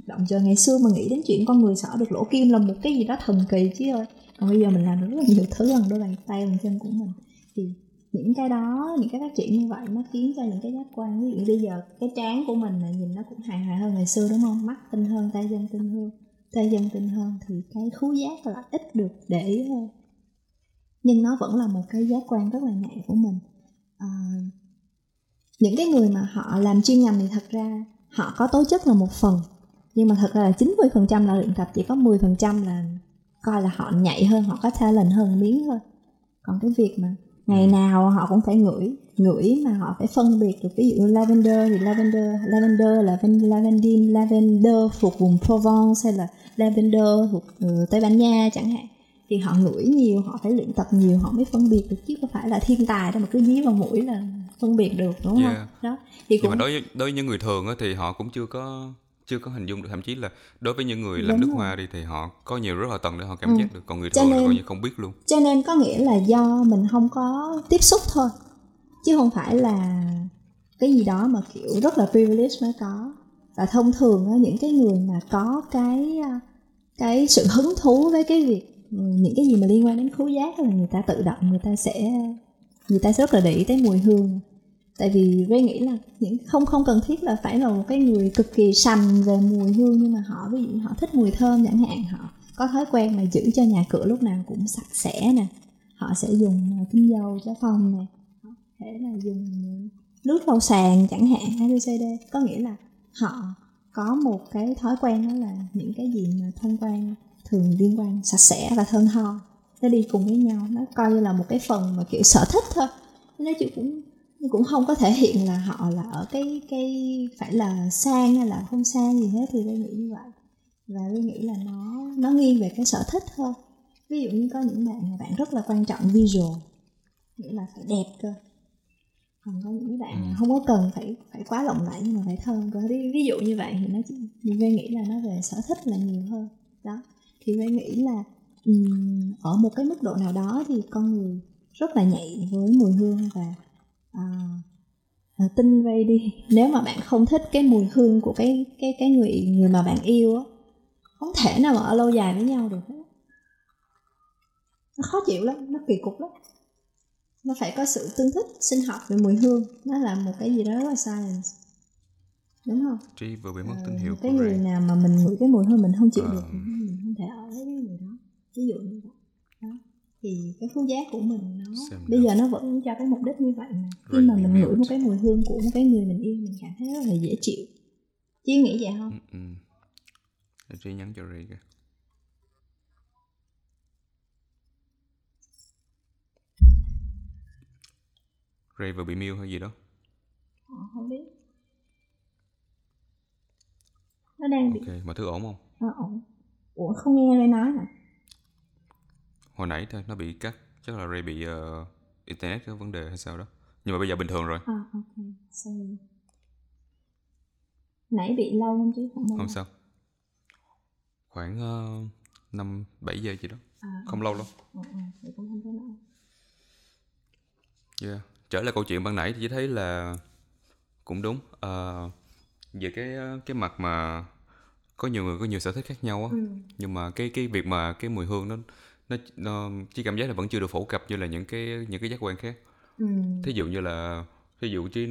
[0.06, 2.60] động giờ ngày xưa mà nghĩ đến chuyện con người xỏ được lỗ kim là
[2.60, 4.06] một cái gì đó thần kỳ chứ ơi.
[4.40, 6.58] Còn bây giờ mình làm được rất là nhiều thứ bằng đôi bàn tay bàn
[6.64, 7.12] chân của mình.
[7.56, 7.64] Thì
[8.12, 10.88] những cái đó những cái phát triển như vậy nó khiến cho những cái giác
[10.96, 13.78] quan ví dụ bây giờ cái trán của mình là nhìn nó cũng hài hài
[13.78, 14.66] hơn ngày xưa đúng không?
[14.66, 16.10] Mắt tinh hơn tay chân tinh hơn
[16.54, 19.88] tay chân tinh hơn thì cái khứu giác là ít được để ý hơn
[21.04, 23.40] nhưng nó vẫn là một cái giác quan rất là nhạy của mình
[23.98, 24.08] à,
[25.60, 28.88] những cái người mà họ làm chuyên ngành thì thật ra họ có tố chất
[28.88, 29.40] là một phần
[29.96, 32.84] nhưng mà thật ra là 90% là luyện tập chỉ có 10% là
[33.44, 35.80] coi là họ nhạy hơn họ có talent hơn miếng thôi
[36.44, 37.16] còn cái việc mà
[37.48, 41.06] ngày nào họ cũng phải ngửi ngửi mà họ phải phân biệt được ví dụ
[41.06, 47.90] lavender thì lavender lavender là lavendin lavender thuộc vùng Provence hay là lavender thuộc uh,
[47.90, 48.86] Tây Ban Nha chẳng hạn
[49.30, 52.16] thì họ ngửi nhiều họ phải luyện tập nhiều họ mới phân biệt được chứ
[52.22, 54.22] không phải là thiên tài đâu mà cứ dí vào mũi là
[54.62, 55.58] phân biệt được đúng Yeah.
[55.58, 55.98] không đó
[56.30, 58.30] thì nhưng cũng mà đối với đối với những người thường á, thì họ cũng
[58.30, 58.92] chưa có
[59.26, 60.30] chưa có hình dung được thậm chí là
[60.62, 61.56] đối với những người làm Đúng nước rồi.
[61.56, 63.60] hoa đi thì họ có nhiều rất là tầng để họ cảm Ừ.
[63.60, 65.98] giác được còn người thường là coi như không biết luôn cho nên có nghĩa
[65.98, 68.30] là do mình không có tiếp xúc thôi
[69.06, 70.04] chứ không phải là
[70.80, 73.14] cái gì đó mà kiểu rất là privilege mới có
[73.58, 76.40] và thông thường á, những cái người mà có cái à,
[76.98, 80.28] cái sự hứng thú với cái việc những cái gì mà liên quan đến khứu
[80.28, 82.12] giác là người ta tự động, người ta sẽ,
[82.90, 84.40] người ta sẽ rất là để ý tới mùi hương.
[84.98, 87.98] Tại vì Ray nghĩ là những, không không cần thiết là phải là một cái
[88.00, 91.32] người cực kỳ sành về mùi hương, nhưng mà họ, ví dụ họ thích mùi
[91.32, 94.68] thơm chẳng hạn, họ có thói quen là giữ cho nhà cửa lúc nào cũng
[94.68, 95.46] sạch sẽ nè.
[95.96, 98.06] Họ sẽ dùng à, tinh dầu cho phòng nè,
[98.44, 99.74] Họ có thể là dùng à,
[100.24, 102.76] nước lau sàn chẳng hạn ABCD có nghĩa là
[103.22, 103.44] họ
[103.92, 107.16] có một cái thói quen đó là những cái gì mà thông quan
[107.50, 109.40] thường liên quan sạch sẽ và thơm tho.
[109.82, 112.46] Nó đi cùng với nhau nó coi như là một cái phần mà kiểu sở
[112.50, 112.88] thích thôi.
[113.40, 114.02] Nó chứ cũng
[114.50, 118.48] cũng không có thể hiện là họ là ở cái cái phải là sang hay
[118.48, 120.32] là không sang gì hết thì tôi nghĩ như vậy.
[120.88, 123.54] Và tôi nghĩ là nó nó nghiêng về cái sở thích thôi.
[124.10, 126.56] Ví dụ như có những bạn mà bạn rất là quan trọng visual
[127.38, 128.34] nghĩa là phải đẹp cơ.
[129.46, 132.22] Còn có những bạn mà không có cần phải phải quá lộng lẫy nhưng mà
[132.26, 132.80] phải thơm cơ.
[132.90, 135.88] Ví, ví dụ như vậy thì nó chỉ mình nghĩ là nó về sở thích
[135.88, 136.48] là nhiều hơn.
[136.84, 137.02] Đó
[137.48, 138.24] thì Lê nghĩ là
[138.66, 141.42] um, ở một cái mức độ nào đó thì con người
[141.74, 143.56] rất là nhạy với mùi hương và
[144.12, 144.22] ờ,
[145.38, 146.34] ờ, uh, à, tin vây đi.
[146.50, 149.84] Nếu mà bạn không thích cái mùi hương của cái cái cái người người mà
[149.84, 150.44] bạn yêu á
[151.20, 153.04] không thể nào mà ở lâu dài với nhau được hết.
[154.98, 156.30] Nó khó chịu lắm nó kỳ cục lắm.
[157.44, 159.64] Nó phải có sự tương thích sinh học về mùi hương.
[159.86, 161.67] Nó là một cái gì đó rất là science
[162.68, 164.60] đúng không Trí vừa bị mất Ờ, tín hiệu cái người Ray.
[164.60, 166.34] nào mà mình ngửi cái mùi hương mình không chịu Ờ.
[166.34, 168.18] được mình không thể ở với cái người đó.
[168.56, 169.14] Ví dụ như vậy.
[169.62, 169.70] Đó.
[170.22, 172.28] Thì cái khứu giác của mình nó Xem bây nào.
[172.36, 173.90] giờ nó vẫn cho cái mục đích như vậy mà.
[174.06, 176.36] Khi Ray mà mình ngửi một cái mùi hương của một cái người mình yêu
[176.36, 177.66] mình cảm thấy rất là dễ chịu.
[178.46, 179.20] Chứ nghĩ vậy không?
[179.32, 179.38] Ừ,
[180.84, 180.90] ừ.
[180.92, 181.58] Nhắn cho Ray kìa
[188.80, 189.72] Ray vừa bị mute hay gì đó?
[190.68, 191.24] Ờ, không biết
[194.38, 195.56] nó đang bị ok mọi thứ ổn không?
[195.80, 196.22] Ờ, ổn.
[196.76, 197.86] Ủa không nghe Ray nói hả?
[199.54, 200.56] Hồi nãy thôi nó bị cắt.
[200.82, 201.86] Chắc là Ray bị ờ,
[202.26, 203.46] internet có vấn đề hay sao đó.
[203.86, 204.60] Nhưng mà bây giờ bình thường rồi.
[204.66, 205.26] À ok.
[205.52, 205.98] Sorry.
[208.10, 209.66] Nãy bị lâu không chứ không không sao.
[211.30, 212.10] Khoảng uh,
[212.52, 213.58] năm bảy giờ gì đó.
[213.80, 214.38] À, không lâu
[215.36, 215.98] cũng không có lâu
[218.02, 218.22] Yeah.
[218.50, 220.18] Trở lại câu chuyện ban nãy thì chỉ thấy là
[221.06, 221.40] cũng đúng.
[221.60, 222.10] Ờ,
[222.80, 223.16] về cái
[223.46, 224.26] cái mặt mà
[224.98, 226.48] có nhiều người có nhiều sở thích khác nhau á, ừ.
[226.78, 228.58] nhưng mà cái cái việc mà cái mùi hương nó
[229.10, 231.86] nó nó chỉ cảm giác là vẫn chưa được phổ cập như là những cái
[231.90, 232.56] những cái giác quan khác.
[232.98, 233.06] Ừ.
[233.44, 234.26] Thí dụ như là
[234.62, 235.08] thí dụ chứ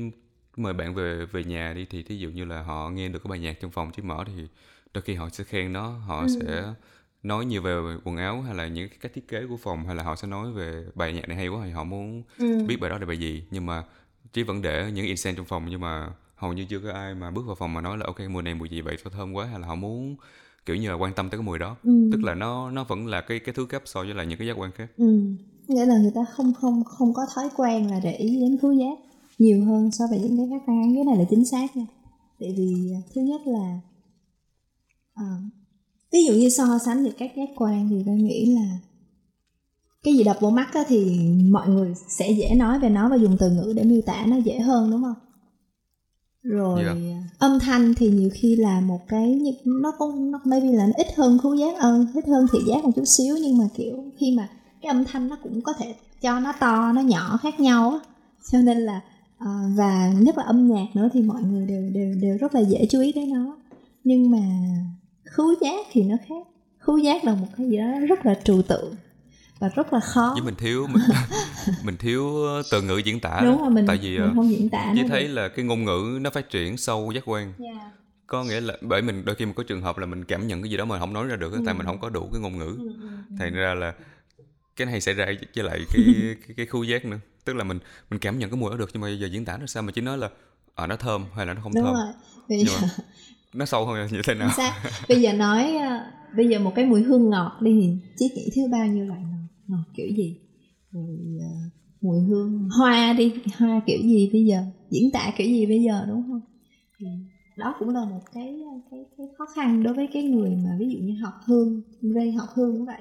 [0.57, 3.29] mời bạn về về nhà đi thì thí dụ như là họ nghe được cái
[3.31, 4.47] bài nhạc trong phòng chứ mở thì
[4.95, 6.29] đôi khi họ sẽ khen nó, họ Ừ.
[6.29, 6.75] sẽ
[7.23, 9.97] nói nhiều về quần áo hay là những cái cách thiết kế của phòng hay
[9.97, 12.65] là họ sẽ nói về bài nhạc này hay quá thì họ muốn Ừ.
[12.67, 13.85] biết bài đó là bài gì nhưng mà
[14.33, 17.31] chỉ vẫn để những incense trong phòng nhưng mà hầu như chưa có ai mà
[17.31, 19.47] bước vào phòng mà nói là ok mùi này mùi gì vậy sao thơm quá
[19.47, 20.17] hay là họ muốn
[20.67, 21.77] kiểu như là quan tâm tới cái mùi đó.
[21.85, 22.09] Ừ.
[22.13, 24.49] tức là nó nó vẫn là cái cái thứ cấp so với là những cái
[24.49, 24.91] giác quan khác.
[24.97, 25.21] Ừ.
[25.69, 28.73] nghĩa là người ta không không không có thói quen là để ý đến khứu
[28.73, 28.99] giác
[29.39, 31.87] nhiều hơn so với những cái khác quan cái này là chính xác nha.
[32.41, 33.81] Tại vì à, thứ nhất là
[35.15, 35.25] à,
[36.13, 38.79] ví dụ như so sánh với các giác quan thì tôi nghĩ là
[40.03, 41.19] cái gì đập vào mắt á, thì
[41.51, 44.37] mọi người sẽ dễ nói về nó và dùng từ ngữ để miêu tả nó
[44.37, 45.26] dễ hơn đúng không
[46.49, 46.91] rồi Dạ.
[46.93, 50.93] à, âm thanh thì nhiều khi là một cái nó cũng nó maybe là nó
[50.97, 54.05] ít hơn khứu giác ơn ít hơn thị giác một chút xíu nhưng mà kiểu
[54.19, 54.49] khi mà
[54.83, 57.99] cái âm thanh nó cũng có thể cho nó to nó nhỏ khác nhau á.
[58.53, 59.01] Cho nên là
[59.39, 62.61] à, và nhất là âm nhạc nữa thì mọi người đều đều đều rất là
[62.61, 63.57] dễ chú ý tới nó.
[64.05, 64.39] Nhưng mà
[65.25, 66.47] khứu giác thì nó khác.
[66.79, 68.95] Khứu giác là một cái gì đó rất là trừu tượng
[69.59, 70.31] và rất là khó.
[70.35, 71.03] Với mình thiếu mình,
[71.85, 72.35] mình thiếu
[72.71, 75.05] từ ngữ diễn tả đúng rồi mình tại vì mình ờ, không diễn tả chỉ
[75.09, 75.33] thấy được.
[75.35, 77.53] là cái ngôn ngữ nó phát triển sâu giác quan.
[77.59, 77.77] Yeah.
[78.27, 80.63] có nghĩa là bởi mình đôi khi mình có trường hợp là mình cảm nhận
[80.63, 82.41] cái gì đó mà không nói ra được á, tại mình không có đủ cái
[82.41, 82.65] ngôn ngữ.
[82.79, 83.37] Ừ, ừ, ừ.
[83.39, 83.95] thành ra là
[84.77, 86.05] cái này xảy ra với lại cái
[86.47, 87.19] cái, cái khu giác nữa.
[87.45, 87.79] Tức là mình
[88.11, 89.93] mình cảm nhận cái mùi đó được nhưng mà giờ diễn tả nó sao mà
[89.93, 90.29] chỉ nói là
[90.75, 91.95] à, nó thơm hay là nó không đúng thơm?
[91.95, 92.13] rồi.
[92.49, 92.89] Bây Nhưng giờ mà
[93.53, 94.51] nó sâu hơn như thế nào?
[94.57, 94.73] Xác.
[95.09, 96.01] Bây giờ nói ờ,
[96.37, 99.21] bây giờ một cái mùi hương ngọt đi thì chiếc nghĩ thiếu bao nhiêu loại
[99.21, 99.47] ngọt?
[99.69, 100.37] Ngọt kiểu gì
[100.97, 102.69] rồi uh, mùi hương.
[102.79, 104.65] Hoa đi hoa kiểu gì bây giờ?
[104.91, 106.41] Diễn tả kiểu gì bây giờ đúng không?
[106.99, 107.07] Thì
[107.57, 110.89] đó cũng là một cái cái cái khó khăn đối với cái người mà ví
[110.89, 113.01] dụ như học hương Ray học hương cũng vậy.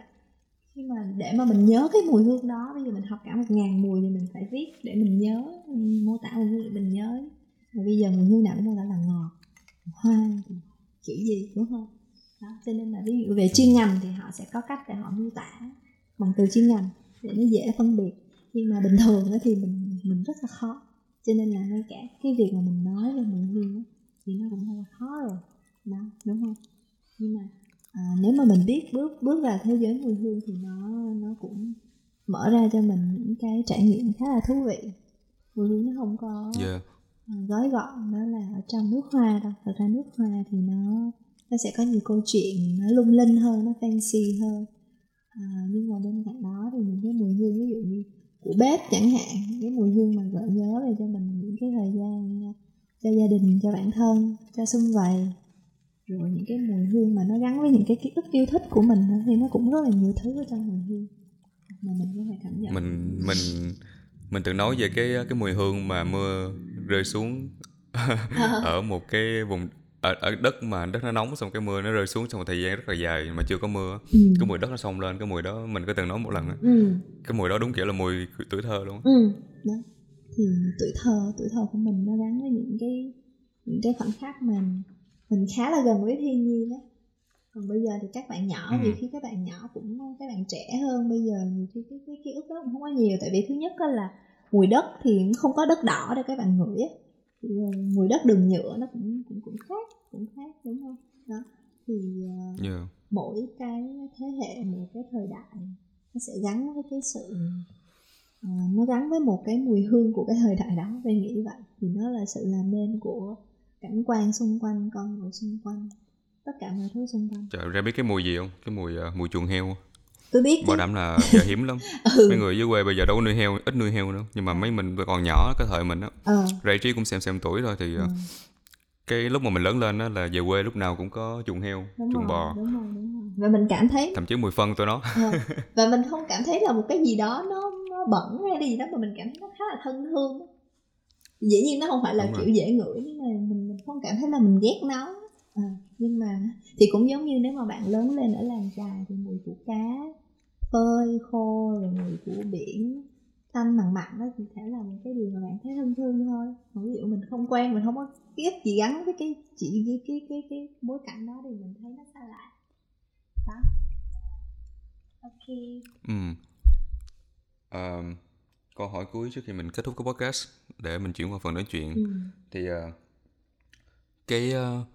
[0.76, 3.36] Khi mà để mà mình nhớ cái mùi hương đó bây giờ mình học cả
[3.36, 6.64] một ngàn mùi thì mình phải viết để mình nhớ mình mô tả mùi hương
[6.64, 7.24] để mình nhớ.
[7.74, 9.30] Và bây giờ mùi hương nào cũng mô tả là ngọt
[9.94, 10.44] hoa
[11.08, 11.88] kiểu gì đúng không?
[12.42, 14.96] Đó cho nên là ví dụ về chuyên ngành thì họ sẽ có cách để
[14.96, 15.72] họ miêu tả
[16.18, 16.90] bằng từ chuyên ngành
[17.28, 18.12] để nó dễ phân biệt.
[18.54, 20.82] Nhưng mà bình thường thì mình mình rất là khó.
[21.26, 23.84] Cho nên là ngay cả cái việc mà mình nói về mùi hương
[24.26, 25.38] thì nó cũng hơi khó rồi.
[25.86, 26.56] Đó đúng không?
[27.20, 27.50] Nhưng mà
[27.92, 31.36] à, nếu mà mình biết bước bước vào thế giới mùi hương thì nó nó
[31.42, 31.74] cũng
[32.28, 34.92] mở ra cho mình những cái trải nghiệm khá là thú vị.
[35.56, 36.82] Mùi hương nó không có yeah.
[37.28, 39.54] À, gói gọn đó là ở trong nước hoa đâu.
[39.66, 41.12] Thật ra nước hoa thì nó
[41.50, 44.66] nó sẽ có nhiều câu chuyện nó lung linh hơn nó fancy hơn
[45.36, 48.04] à, nhưng mà bên cạnh đó thì những cái mùi hương ví dụ như
[48.40, 51.72] của bếp chẳng hạn cái mùi hương mà gợi nhớ về cho mình những cái
[51.76, 52.54] thời gian
[53.04, 55.28] cho gia đình cho bản thân cho xung vầy
[56.08, 58.62] rồi những cái mùi hương mà nó gắn với những cái ký ức yêu thích
[58.70, 61.08] của mình thì nó cũng rất là nhiều thứ ở trong mùi hương.
[61.82, 63.74] Mà mình có thể cảm nhận mình mình
[64.30, 66.52] mình từng nói về cái cái mùi hương mà mưa
[66.88, 67.50] rơi xuống
[68.64, 69.68] ở một cái vùng
[70.06, 72.46] ở, ở đất mà đất nó nóng xong cái mưa nó rơi xuống trong một
[72.48, 74.20] thời gian rất là dài mà chưa có mưa ừ.
[74.40, 76.46] cái mùi đất nó xông lên cái mùi đó mình có từng nói một lần.
[76.62, 76.92] Ừ.
[77.24, 78.14] cái mùi đó đúng kiểu là mùi
[78.50, 79.32] tuổi thơ luôn ừ.
[79.64, 79.74] đó
[80.38, 80.44] thì
[80.80, 83.14] tuổi thơ tuổi thơ của mình nó gắn với những cái
[83.66, 84.62] những cái khoảnh khắc mà
[85.30, 86.80] mình khá là gần với thiên nhiên á
[87.54, 88.78] còn bây giờ thì các bạn nhỏ ừ.
[88.84, 92.00] vì khi các bạn nhỏ cũng các bạn trẻ hơn bây giờ thì cái cái
[92.08, 94.10] cái ký ức đó cũng không có nhiều tại vì thứ nhất là
[94.52, 96.90] mùi đất thì không có đất đỏ để các bạn ngửi á
[97.96, 100.96] mùi đất đường nhựa nó cũng cũng cũng khác cũng khác đúng không?
[101.28, 101.44] Đó
[101.88, 101.94] thì
[102.26, 102.82] uh, yeah.
[103.10, 103.84] mỗi cái
[104.18, 105.62] thế hệ một cái thời đại
[106.14, 107.36] nó sẽ gắn với cái sự
[108.42, 111.02] uh, nó gắn với một cái mùi hương của cái thời đại đó.
[111.04, 111.62] Về nghĩ vậy.
[111.82, 113.36] Thì nó là sự làm nên của
[113.82, 115.90] cảnh quan xung quanh con người xung quanh
[116.46, 117.48] tất cả mọi thứ xung quanh.
[117.52, 118.50] Trời ra biết cái mùi gì không?
[118.66, 119.76] Cái mùi uh, mùi chuồng heo
[120.32, 121.78] tôi biết bảo đảm là giờ hiếm lắm.
[122.18, 122.28] Ừ.
[122.30, 124.24] mấy người dưới quê bây giờ đâu có nuôi heo ít nuôi heo nữa.
[124.34, 126.46] Nhưng mà mấy mình còn nhỏ cái thời mình á ờ.
[126.64, 128.08] Ray trí cũng xem xem tuổi thôi thì ừ.
[129.08, 131.62] Cái lúc mà mình lớn lên đó là về quê lúc nào cũng có chuồng
[131.62, 132.54] heo đúng chuồng rồi, bò.
[132.56, 133.32] đúng rồi, đúng rồi.
[133.38, 135.02] và mình cảm thấy thậm chí mùi phân tôi nó.
[135.16, 135.32] Ờ.
[135.76, 138.78] và mình không cảm thấy là một cái gì đó nó, nó bẩn hay gì
[138.78, 140.48] đó mà mình cảm thấy nó khá là thân thương.
[141.42, 144.16] Dĩ nhiên nó không phải là kiểu dễ ngửi nhưng mà mình, mình không cảm
[144.22, 145.16] thấy là mình ghét nó.
[145.56, 146.40] À, nhưng mà
[146.78, 149.56] thì cũng giống như nếu mà bạn lớn lên ở làng chài thì mùi của
[149.66, 149.84] cá
[150.72, 153.04] phơi khô rồi mùi của biển
[153.56, 156.28] tanh mặn mặn đó thì thể là một cái điều mà bạn thấy thân thương
[156.28, 159.36] thôi còn ví dụ mình không quen mình không có kiếp gì gắn với cái
[159.56, 162.52] chỉ với cái cái cái bối cảnh đó thì mình thấy nó xa lạ
[163.48, 163.56] đó
[165.22, 165.56] ok
[166.08, 166.14] ừ
[167.72, 168.16] um,
[168.76, 170.48] câu hỏi cuối trước khi mình kết thúc cái podcast
[170.78, 172.04] để mình chuyển qua phần nói chuyện ừ.
[172.52, 172.94] thì uh,
[174.28, 174.88] cái uh,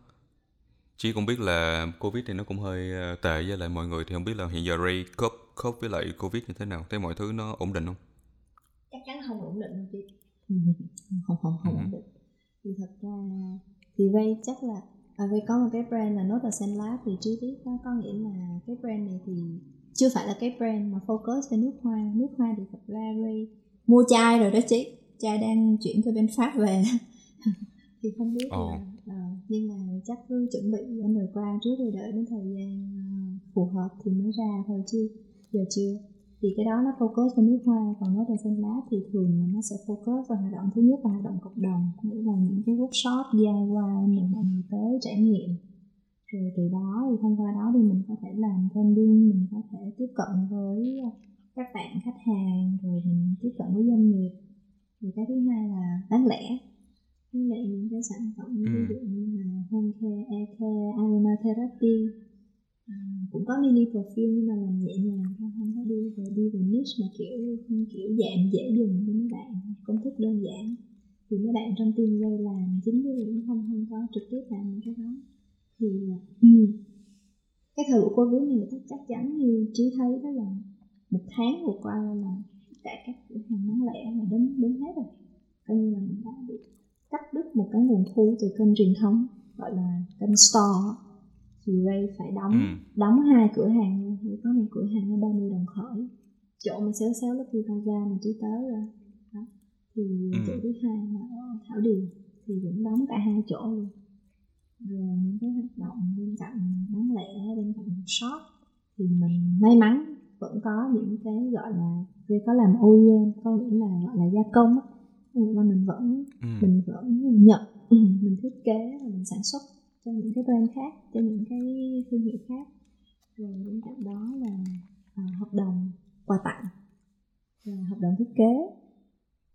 [0.96, 4.04] Chí cũng biết là Covid thì nó cũng hơi uh, tệ với lại mọi người
[4.04, 6.86] thì không biết là hiện giờ Ray cope, cope với lại Covid như thế nào?
[6.90, 7.94] Thấy mọi thứ nó ổn định không?
[8.92, 9.98] Chắc chắn không ổn định chị.
[11.26, 11.82] không không không ừ.
[11.84, 12.08] ổn định.
[12.64, 13.16] Thì thật ra
[13.96, 14.80] thì Ray chắc là
[15.16, 17.90] à, Ray có một cái brand là Nota Sen Lab thì Chí biết đó có
[17.94, 19.32] nghĩa là cái brand này thì
[19.94, 23.14] chưa phải là cái brand mà focus về nước hoa nước hoa thì thật ra
[23.22, 23.48] Ray
[23.86, 24.86] mua chai rồi đó chị
[25.18, 26.82] chai đang chuyển từ bên Pháp về
[28.02, 28.70] thì không biết oh.
[28.70, 28.76] là
[29.06, 29.74] uh, nhưng mà
[30.04, 34.10] chắc cứ chuẩn bị underground trước rồi đợi đến thời gian uh, phù hợp thì
[34.10, 35.10] mới ra thôi chứ
[35.52, 35.98] giờ chưa
[36.42, 39.40] thì cái đó nó focus vào nước hoa còn nói về xanh lá thì thường
[39.40, 42.22] là nó sẽ focus vào hoạt động thứ nhất là hoạt động cộng đồng nghĩa
[42.22, 45.50] là những cái workshop DIY mà mọi người tới trải nghiệm.
[46.32, 49.62] Rồi từ đó thì thông qua đó thì mình có thể làm branding mình có
[49.70, 51.00] thể tiếp cận với
[51.54, 54.32] các bạn khách hàng rồi mình tiếp cận với doanh nghiệp.
[55.00, 56.42] Rồi cái thứ hai là bán lẻ.
[57.32, 58.72] Với lại những cái sản phẩm ừ.
[58.88, 61.96] ví dụ như là home care, air care, aromatherapy
[62.90, 62.96] à,
[63.30, 66.48] cũng có mini perfume nhưng mà làm nhẹ nhàng thôi không có đi về đi
[66.52, 67.38] về niche mà kiểu
[67.92, 69.50] kiểu dạng dễ dùng cho mấy bạn.
[69.82, 70.74] Công thức đơn giản.
[71.30, 74.40] Thì mấy bạn trong team đây làm chính cái cũng không không có trực tiếp
[74.48, 75.10] làm những cái đó.
[75.78, 75.88] Thì
[76.40, 76.48] ừ.
[77.76, 80.44] cái thời của covid này chắc chắc chắn như chỉ thấy đó là
[81.10, 82.28] một tháng vừa qua là
[82.82, 85.06] cả các cửa hàng bán lẻ là đến đến hết rồi.
[85.68, 86.54] Coi như là mình đã bị
[87.10, 89.26] cắt đứt một cái nguồn thu từ kênh truyền thống
[89.56, 90.94] gọi là kênh store
[91.70, 92.66] thì Ray phải đóng ừ.
[92.96, 94.16] đóng hai cửa hàng luôn.
[94.22, 96.08] Thì có một cửa hàng ở 30 đồng khởi.
[96.58, 98.84] Chỗ mà xéo xéo Lucky Plaza mà trí tới rồi.
[99.32, 99.40] Đó.
[99.94, 100.02] Thì
[100.32, 100.38] ừ.
[100.46, 101.20] chỗ thứ hai là
[101.68, 102.08] Thảo Điền.
[102.46, 103.88] Thì cũng đóng cả hai chỗ luôn.
[104.88, 108.42] Rồi những cái hoạt động bên cạnh bán lẻ bên cạnh shop
[108.98, 113.56] thì mình may mắn vẫn có những cái gọi là Ray có làm OEM có
[113.56, 114.86] nghĩa là gọi là gia công á.
[115.32, 116.48] Là mình vẫn ừ.
[116.62, 117.60] mình vẫn nhận
[118.22, 119.60] mình thiết kế và mình sản xuất
[120.04, 121.60] cho những cái brand khác cho những cái
[122.10, 122.68] thương hiệu khác.
[123.36, 124.64] Rồi bên cạnh đó là
[125.14, 125.90] à, hợp đồng
[126.26, 126.64] quà tặng
[127.64, 128.52] và hợp đồng thiết kế.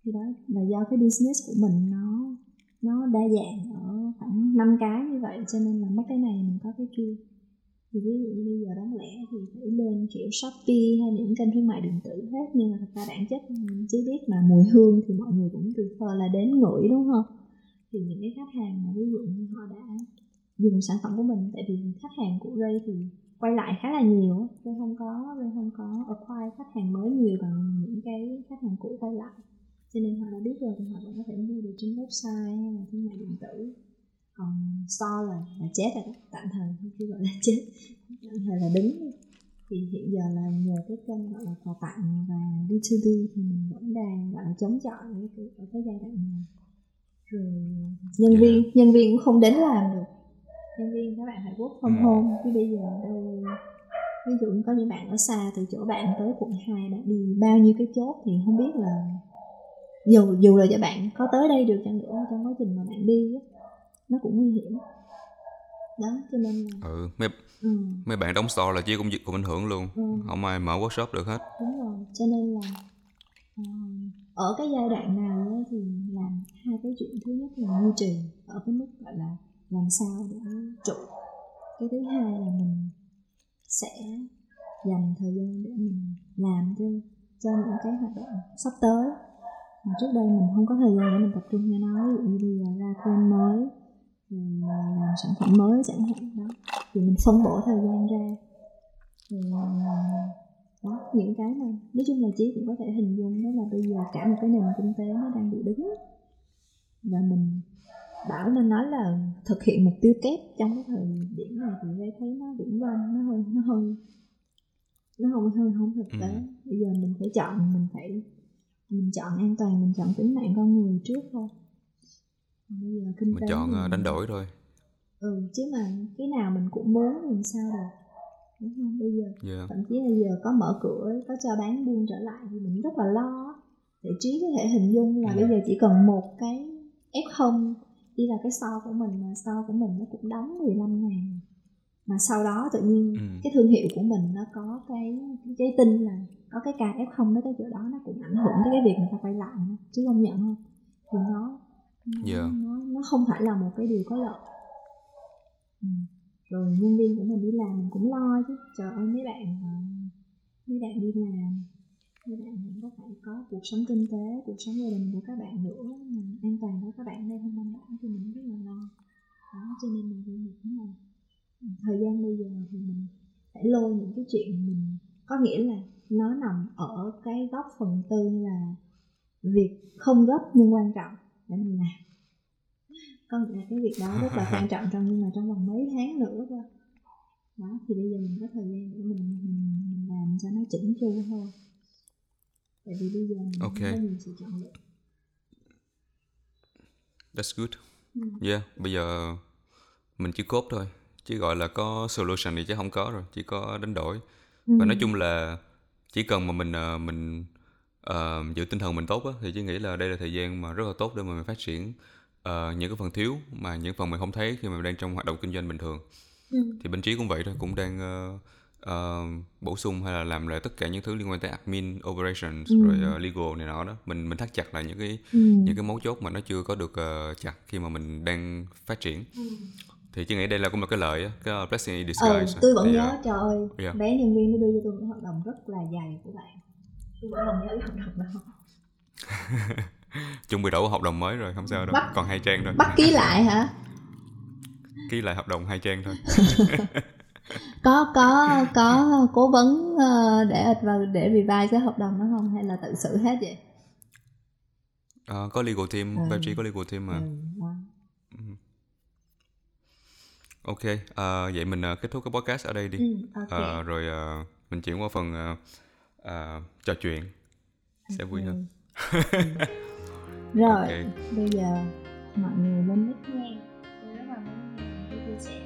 [0.03, 2.35] Thì đó là do cái business của mình nó
[2.81, 6.43] nó đa dạng ở khoảng 5 cái như vậy cho nên là mất cái này
[6.43, 7.15] mình có cái kia.
[7.91, 11.35] Thì ví dụ như bây giờ bán lẻ thì phải lên kiểu shopee hay những
[11.35, 14.19] kênh thương mại điện tử hết nhưng mà thật ra bản chất mình chỉ biết
[14.27, 17.25] là mùi hương thì mọi người cũng prefer là đến ngửi đúng không?
[17.91, 19.97] Thì những cái khách hàng mà ví dụ như họ đã
[20.57, 22.93] dùng sản phẩm của mình tại vì khách hàng của Ray thì
[23.39, 24.47] quay lại khá là nhiều.
[24.63, 28.61] Ray không có Ray không có acquire khách hàng mới nhiều bằng những cái khách
[28.61, 29.33] hàng cũ quay lại.
[29.93, 32.63] Cho nên họ đã biết rồi thì họ vẫn có thể mua được trên website
[32.63, 33.73] hay là thương mại điện tử.
[34.33, 34.53] Còn
[34.87, 37.59] store là là chết rồi đó tạm thời khi gọi là chết.
[38.07, 39.11] Tạm thời là đứng.
[39.69, 42.35] Thì hiện giờ là nhờ cái kênh gọi là quà tặng và
[42.69, 45.03] B2B thì mình vẫn đang gọi là chống chọi
[45.57, 46.45] ở cái, giai đoạn này.
[47.25, 47.53] Rồi
[48.17, 50.14] nhân viên nhân viên cũng không đến làm được
[50.79, 52.01] nhân viên các bạn phải work from Ừ.
[52.03, 52.37] home.
[52.43, 53.43] Chứ bây giờ đâu
[54.27, 57.35] ví dụ có những bạn ở xa từ chỗ bạn tới quận 2 đã đi
[57.41, 59.03] bao nhiêu cái chốt thì không biết là
[60.05, 62.83] dù dù là cho bạn có tới đây được chăng nữa trong quá trình mà
[62.89, 63.41] bạn đi á,
[64.09, 64.77] nó cũng nguy hiểm.
[66.01, 67.29] Đó cho nên là ừ mấy
[67.61, 67.69] ừ,
[68.05, 69.87] mấy bạn đóng store là chỉ cũng cũng ảnh hưởng luôn.
[69.95, 71.37] Ừ, không ai mở workshop được hết.
[71.59, 72.61] Đúng rồi cho nên là
[73.57, 73.63] ờ,
[74.33, 75.77] ở cái giai đoạn này á, thì
[76.13, 77.11] làm hai cái chuyện.
[77.25, 78.15] Thứ nhất là duy trì
[78.47, 79.37] ở cái mức gọi là
[79.69, 80.37] làm sao để
[80.85, 80.93] trụ.
[81.79, 82.89] Cái thứ hai là mình
[83.67, 83.87] sẽ
[84.85, 86.85] dành thời gian để mình làm cho
[87.39, 89.09] cho những cái hoạt động sắp tới.
[89.85, 92.23] Mà trước đây mình không có thời gian để mình tập trung cho nó ví
[92.23, 93.57] dụ như bây giờ ra trend mới,
[94.29, 94.45] rồi
[94.99, 96.47] làm sản phẩm mới chẳng hạn, đó.
[96.93, 98.35] Thì mình phân bổ thời gian ra.
[99.29, 99.67] Thì ờ,
[100.83, 103.63] đó, những cái mà nói chung là chí cũng có thể hình dung đó là
[103.71, 105.89] bây giờ cả một cái nền kinh tế nó đang bị đứng.
[107.03, 107.61] Và mình
[108.29, 111.05] bảo nên nói là thực hiện mục tiêu kép trong cái thời
[111.35, 113.95] điểm này thì Ray thấy nó viễn vông nó hơi nó hơi
[115.19, 116.39] nó không hơi không thực tế Ừ.
[116.65, 118.23] bây giờ mình phải chọn mình phải
[118.89, 121.47] mình chọn an toàn mình chọn tính mạng con người trước thôi
[122.69, 124.45] bây giờ kinh mình tế chọn thì ờ, đánh đổi thôi
[125.19, 125.79] ừ chứ mà
[126.17, 127.89] cái nào mình cũng muốn thì làm sao được
[128.59, 129.23] đúng không bây giờ
[129.57, 129.69] yeah.
[129.69, 132.81] thậm chí là giờ có mở cửa có cho bán buôn trở lại thì mình
[132.81, 133.55] rất là lo
[134.03, 135.39] để trí có thể hình dung là Ừ.
[135.39, 136.69] bây giờ chỉ cần một cái
[137.13, 137.73] F0
[138.17, 141.39] đi là cái store của mình mà store của mình nó cũng đóng 15 ngàn
[142.05, 143.25] mà sau đó tự nhiên Ừ.
[143.43, 145.19] cái thương hiệu của mình nó có cái
[145.57, 146.17] cái tin là
[146.51, 148.95] có cái ca F0 nó tới chỗ đó nó cũng ảnh hưởng tới cái việc
[148.99, 149.55] người ta quay lại
[149.91, 150.55] chứ không nhận không
[151.11, 151.59] thì nó
[152.05, 152.41] nó, Dạ.
[152.63, 154.39] nó nó không phải là một cái điều có lợi
[155.81, 155.87] ừ.
[156.49, 159.59] rồi nhân viên của mình đi làm mình cũng lo chứ trời ơi mấy bạn
[160.67, 161.63] mấy bạn đi làm
[162.27, 165.21] mấy bạn cũng có phải có cuộc sống kinh tế cuộc sống gia đình của
[165.27, 168.33] các bạn nữa mà an toàn của các bạn đây không đảm bảo thì mình
[168.35, 168.89] rất là lo.
[169.53, 170.87] Đó cho nên mình nghĩ là
[171.81, 173.07] thời gian bây giờ thì mình
[173.53, 175.75] phải lôi những cái chuyện mình có nghĩa là
[176.09, 178.75] nó nằm ở cái góc phần tư là
[179.43, 181.15] việc không gấp nhưng quan trọng
[181.47, 181.97] để mình làm.
[183.27, 185.65] Có nghĩa là cái việc đó rất là quan trọng trong nhưng mà trong vòng
[185.65, 186.61] mấy tháng nữa cơ.
[187.57, 190.61] Đó thì bây giờ mình có thời gian để mình mình, mình làm cho nó
[190.69, 191.47] chỉnh chu thôi
[192.85, 193.73] tại vì bây giờ mình Ok.
[193.73, 194.71] không có nhiều sự chọn lựa
[197.33, 197.69] That's good.
[198.15, 198.21] Ừ.
[198.49, 199.35] Yeah, bây giờ
[200.17, 200.87] mình chỉ cốt thôi.
[201.25, 204.17] Chỉ gọi là có solution thì chứ không có rồi, chỉ có đánh đổi.
[204.67, 204.85] Và Ừ.
[204.85, 205.57] nói chung là
[206.13, 207.45] chỉ cần mà mình ờ, mình
[208.01, 210.61] ờ, giữ tinh thần mình tốt á thì chỉ nghĩ là đây là thời gian
[210.61, 211.93] mà rất là tốt để mà mình phát triển
[212.43, 214.95] ờ, những cái phần thiếu mà những phần mình không thấy khi mà mình đang
[214.95, 215.99] trong hoạt động kinh doanh bình thường.
[216.51, 216.59] Ừ.
[216.83, 218.39] Thì bên trí cũng vậy thôi, cũng đang ờ,
[218.85, 219.23] ờ,
[219.61, 222.69] bổ sung hay là làm lại tất cả những thứ liên quan tới admin, operations
[222.71, 222.75] Ừ.
[222.83, 223.95] rồi ờ, legal này nọ đó.
[224.05, 225.39] Mình mình thắt chặt lại những cái Ừ.
[225.39, 228.65] những cái mấu chốt mà nó chưa có được ờ, chặt khi mà mình đang
[228.85, 229.23] phát triển.
[230.13, 232.59] Thì chị nghĩ đây là cũng là cái lợi cái uh, blessing in ừ, disguise
[232.61, 233.95] tôi vẫn Thì, nhớ ờ, trời ơi yeah.
[233.95, 236.59] bé nhân viên nó đưa cho tôi một hợp đồng rất là dày của bạn.
[237.21, 238.41] Tôi vẫn còn nhớ cái hợp đồng đó.
[240.49, 241.93] Chuẩn bị đổi hợp đồng mới rồi không sao đâu.
[241.93, 242.73] Bắt- còn hai trang thôi.
[242.77, 243.69] bắt ký lại hả?
[245.09, 246.15] Ký lại hợp đồng hai trang thôi
[247.83, 252.53] có có có cố vấn ờ, để vào để revise cái hợp đồng đó không
[252.55, 253.57] hay là tự xử hết vậy
[255.27, 256.21] Ờ, có legal team Ừ.
[256.35, 256.39] ừ.
[256.41, 257.23] trí có legal team mà ừ,
[257.61, 257.73] đó.
[260.63, 260.79] ok
[261.15, 264.43] ờ, vậy mình kết thúc cái podcast ở đây đi ừ, ok Ờ, rồi ờ,
[264.71, 265.55] mình chuyển qua phần ờ,
[266.17, 267.23] ờ, trò chuyện
[268.17, 268.65] sẽ vui hơn
[269.31, 269.39] Ừ.
[270.53, 270.89] rồi Ok.
[271.35, 271.83] bây giờ
[272.35, 273.57] mọi người lên mic nghe
[274.17, 274.77] rất là muốn
[275.25, 275.64] chia sẻ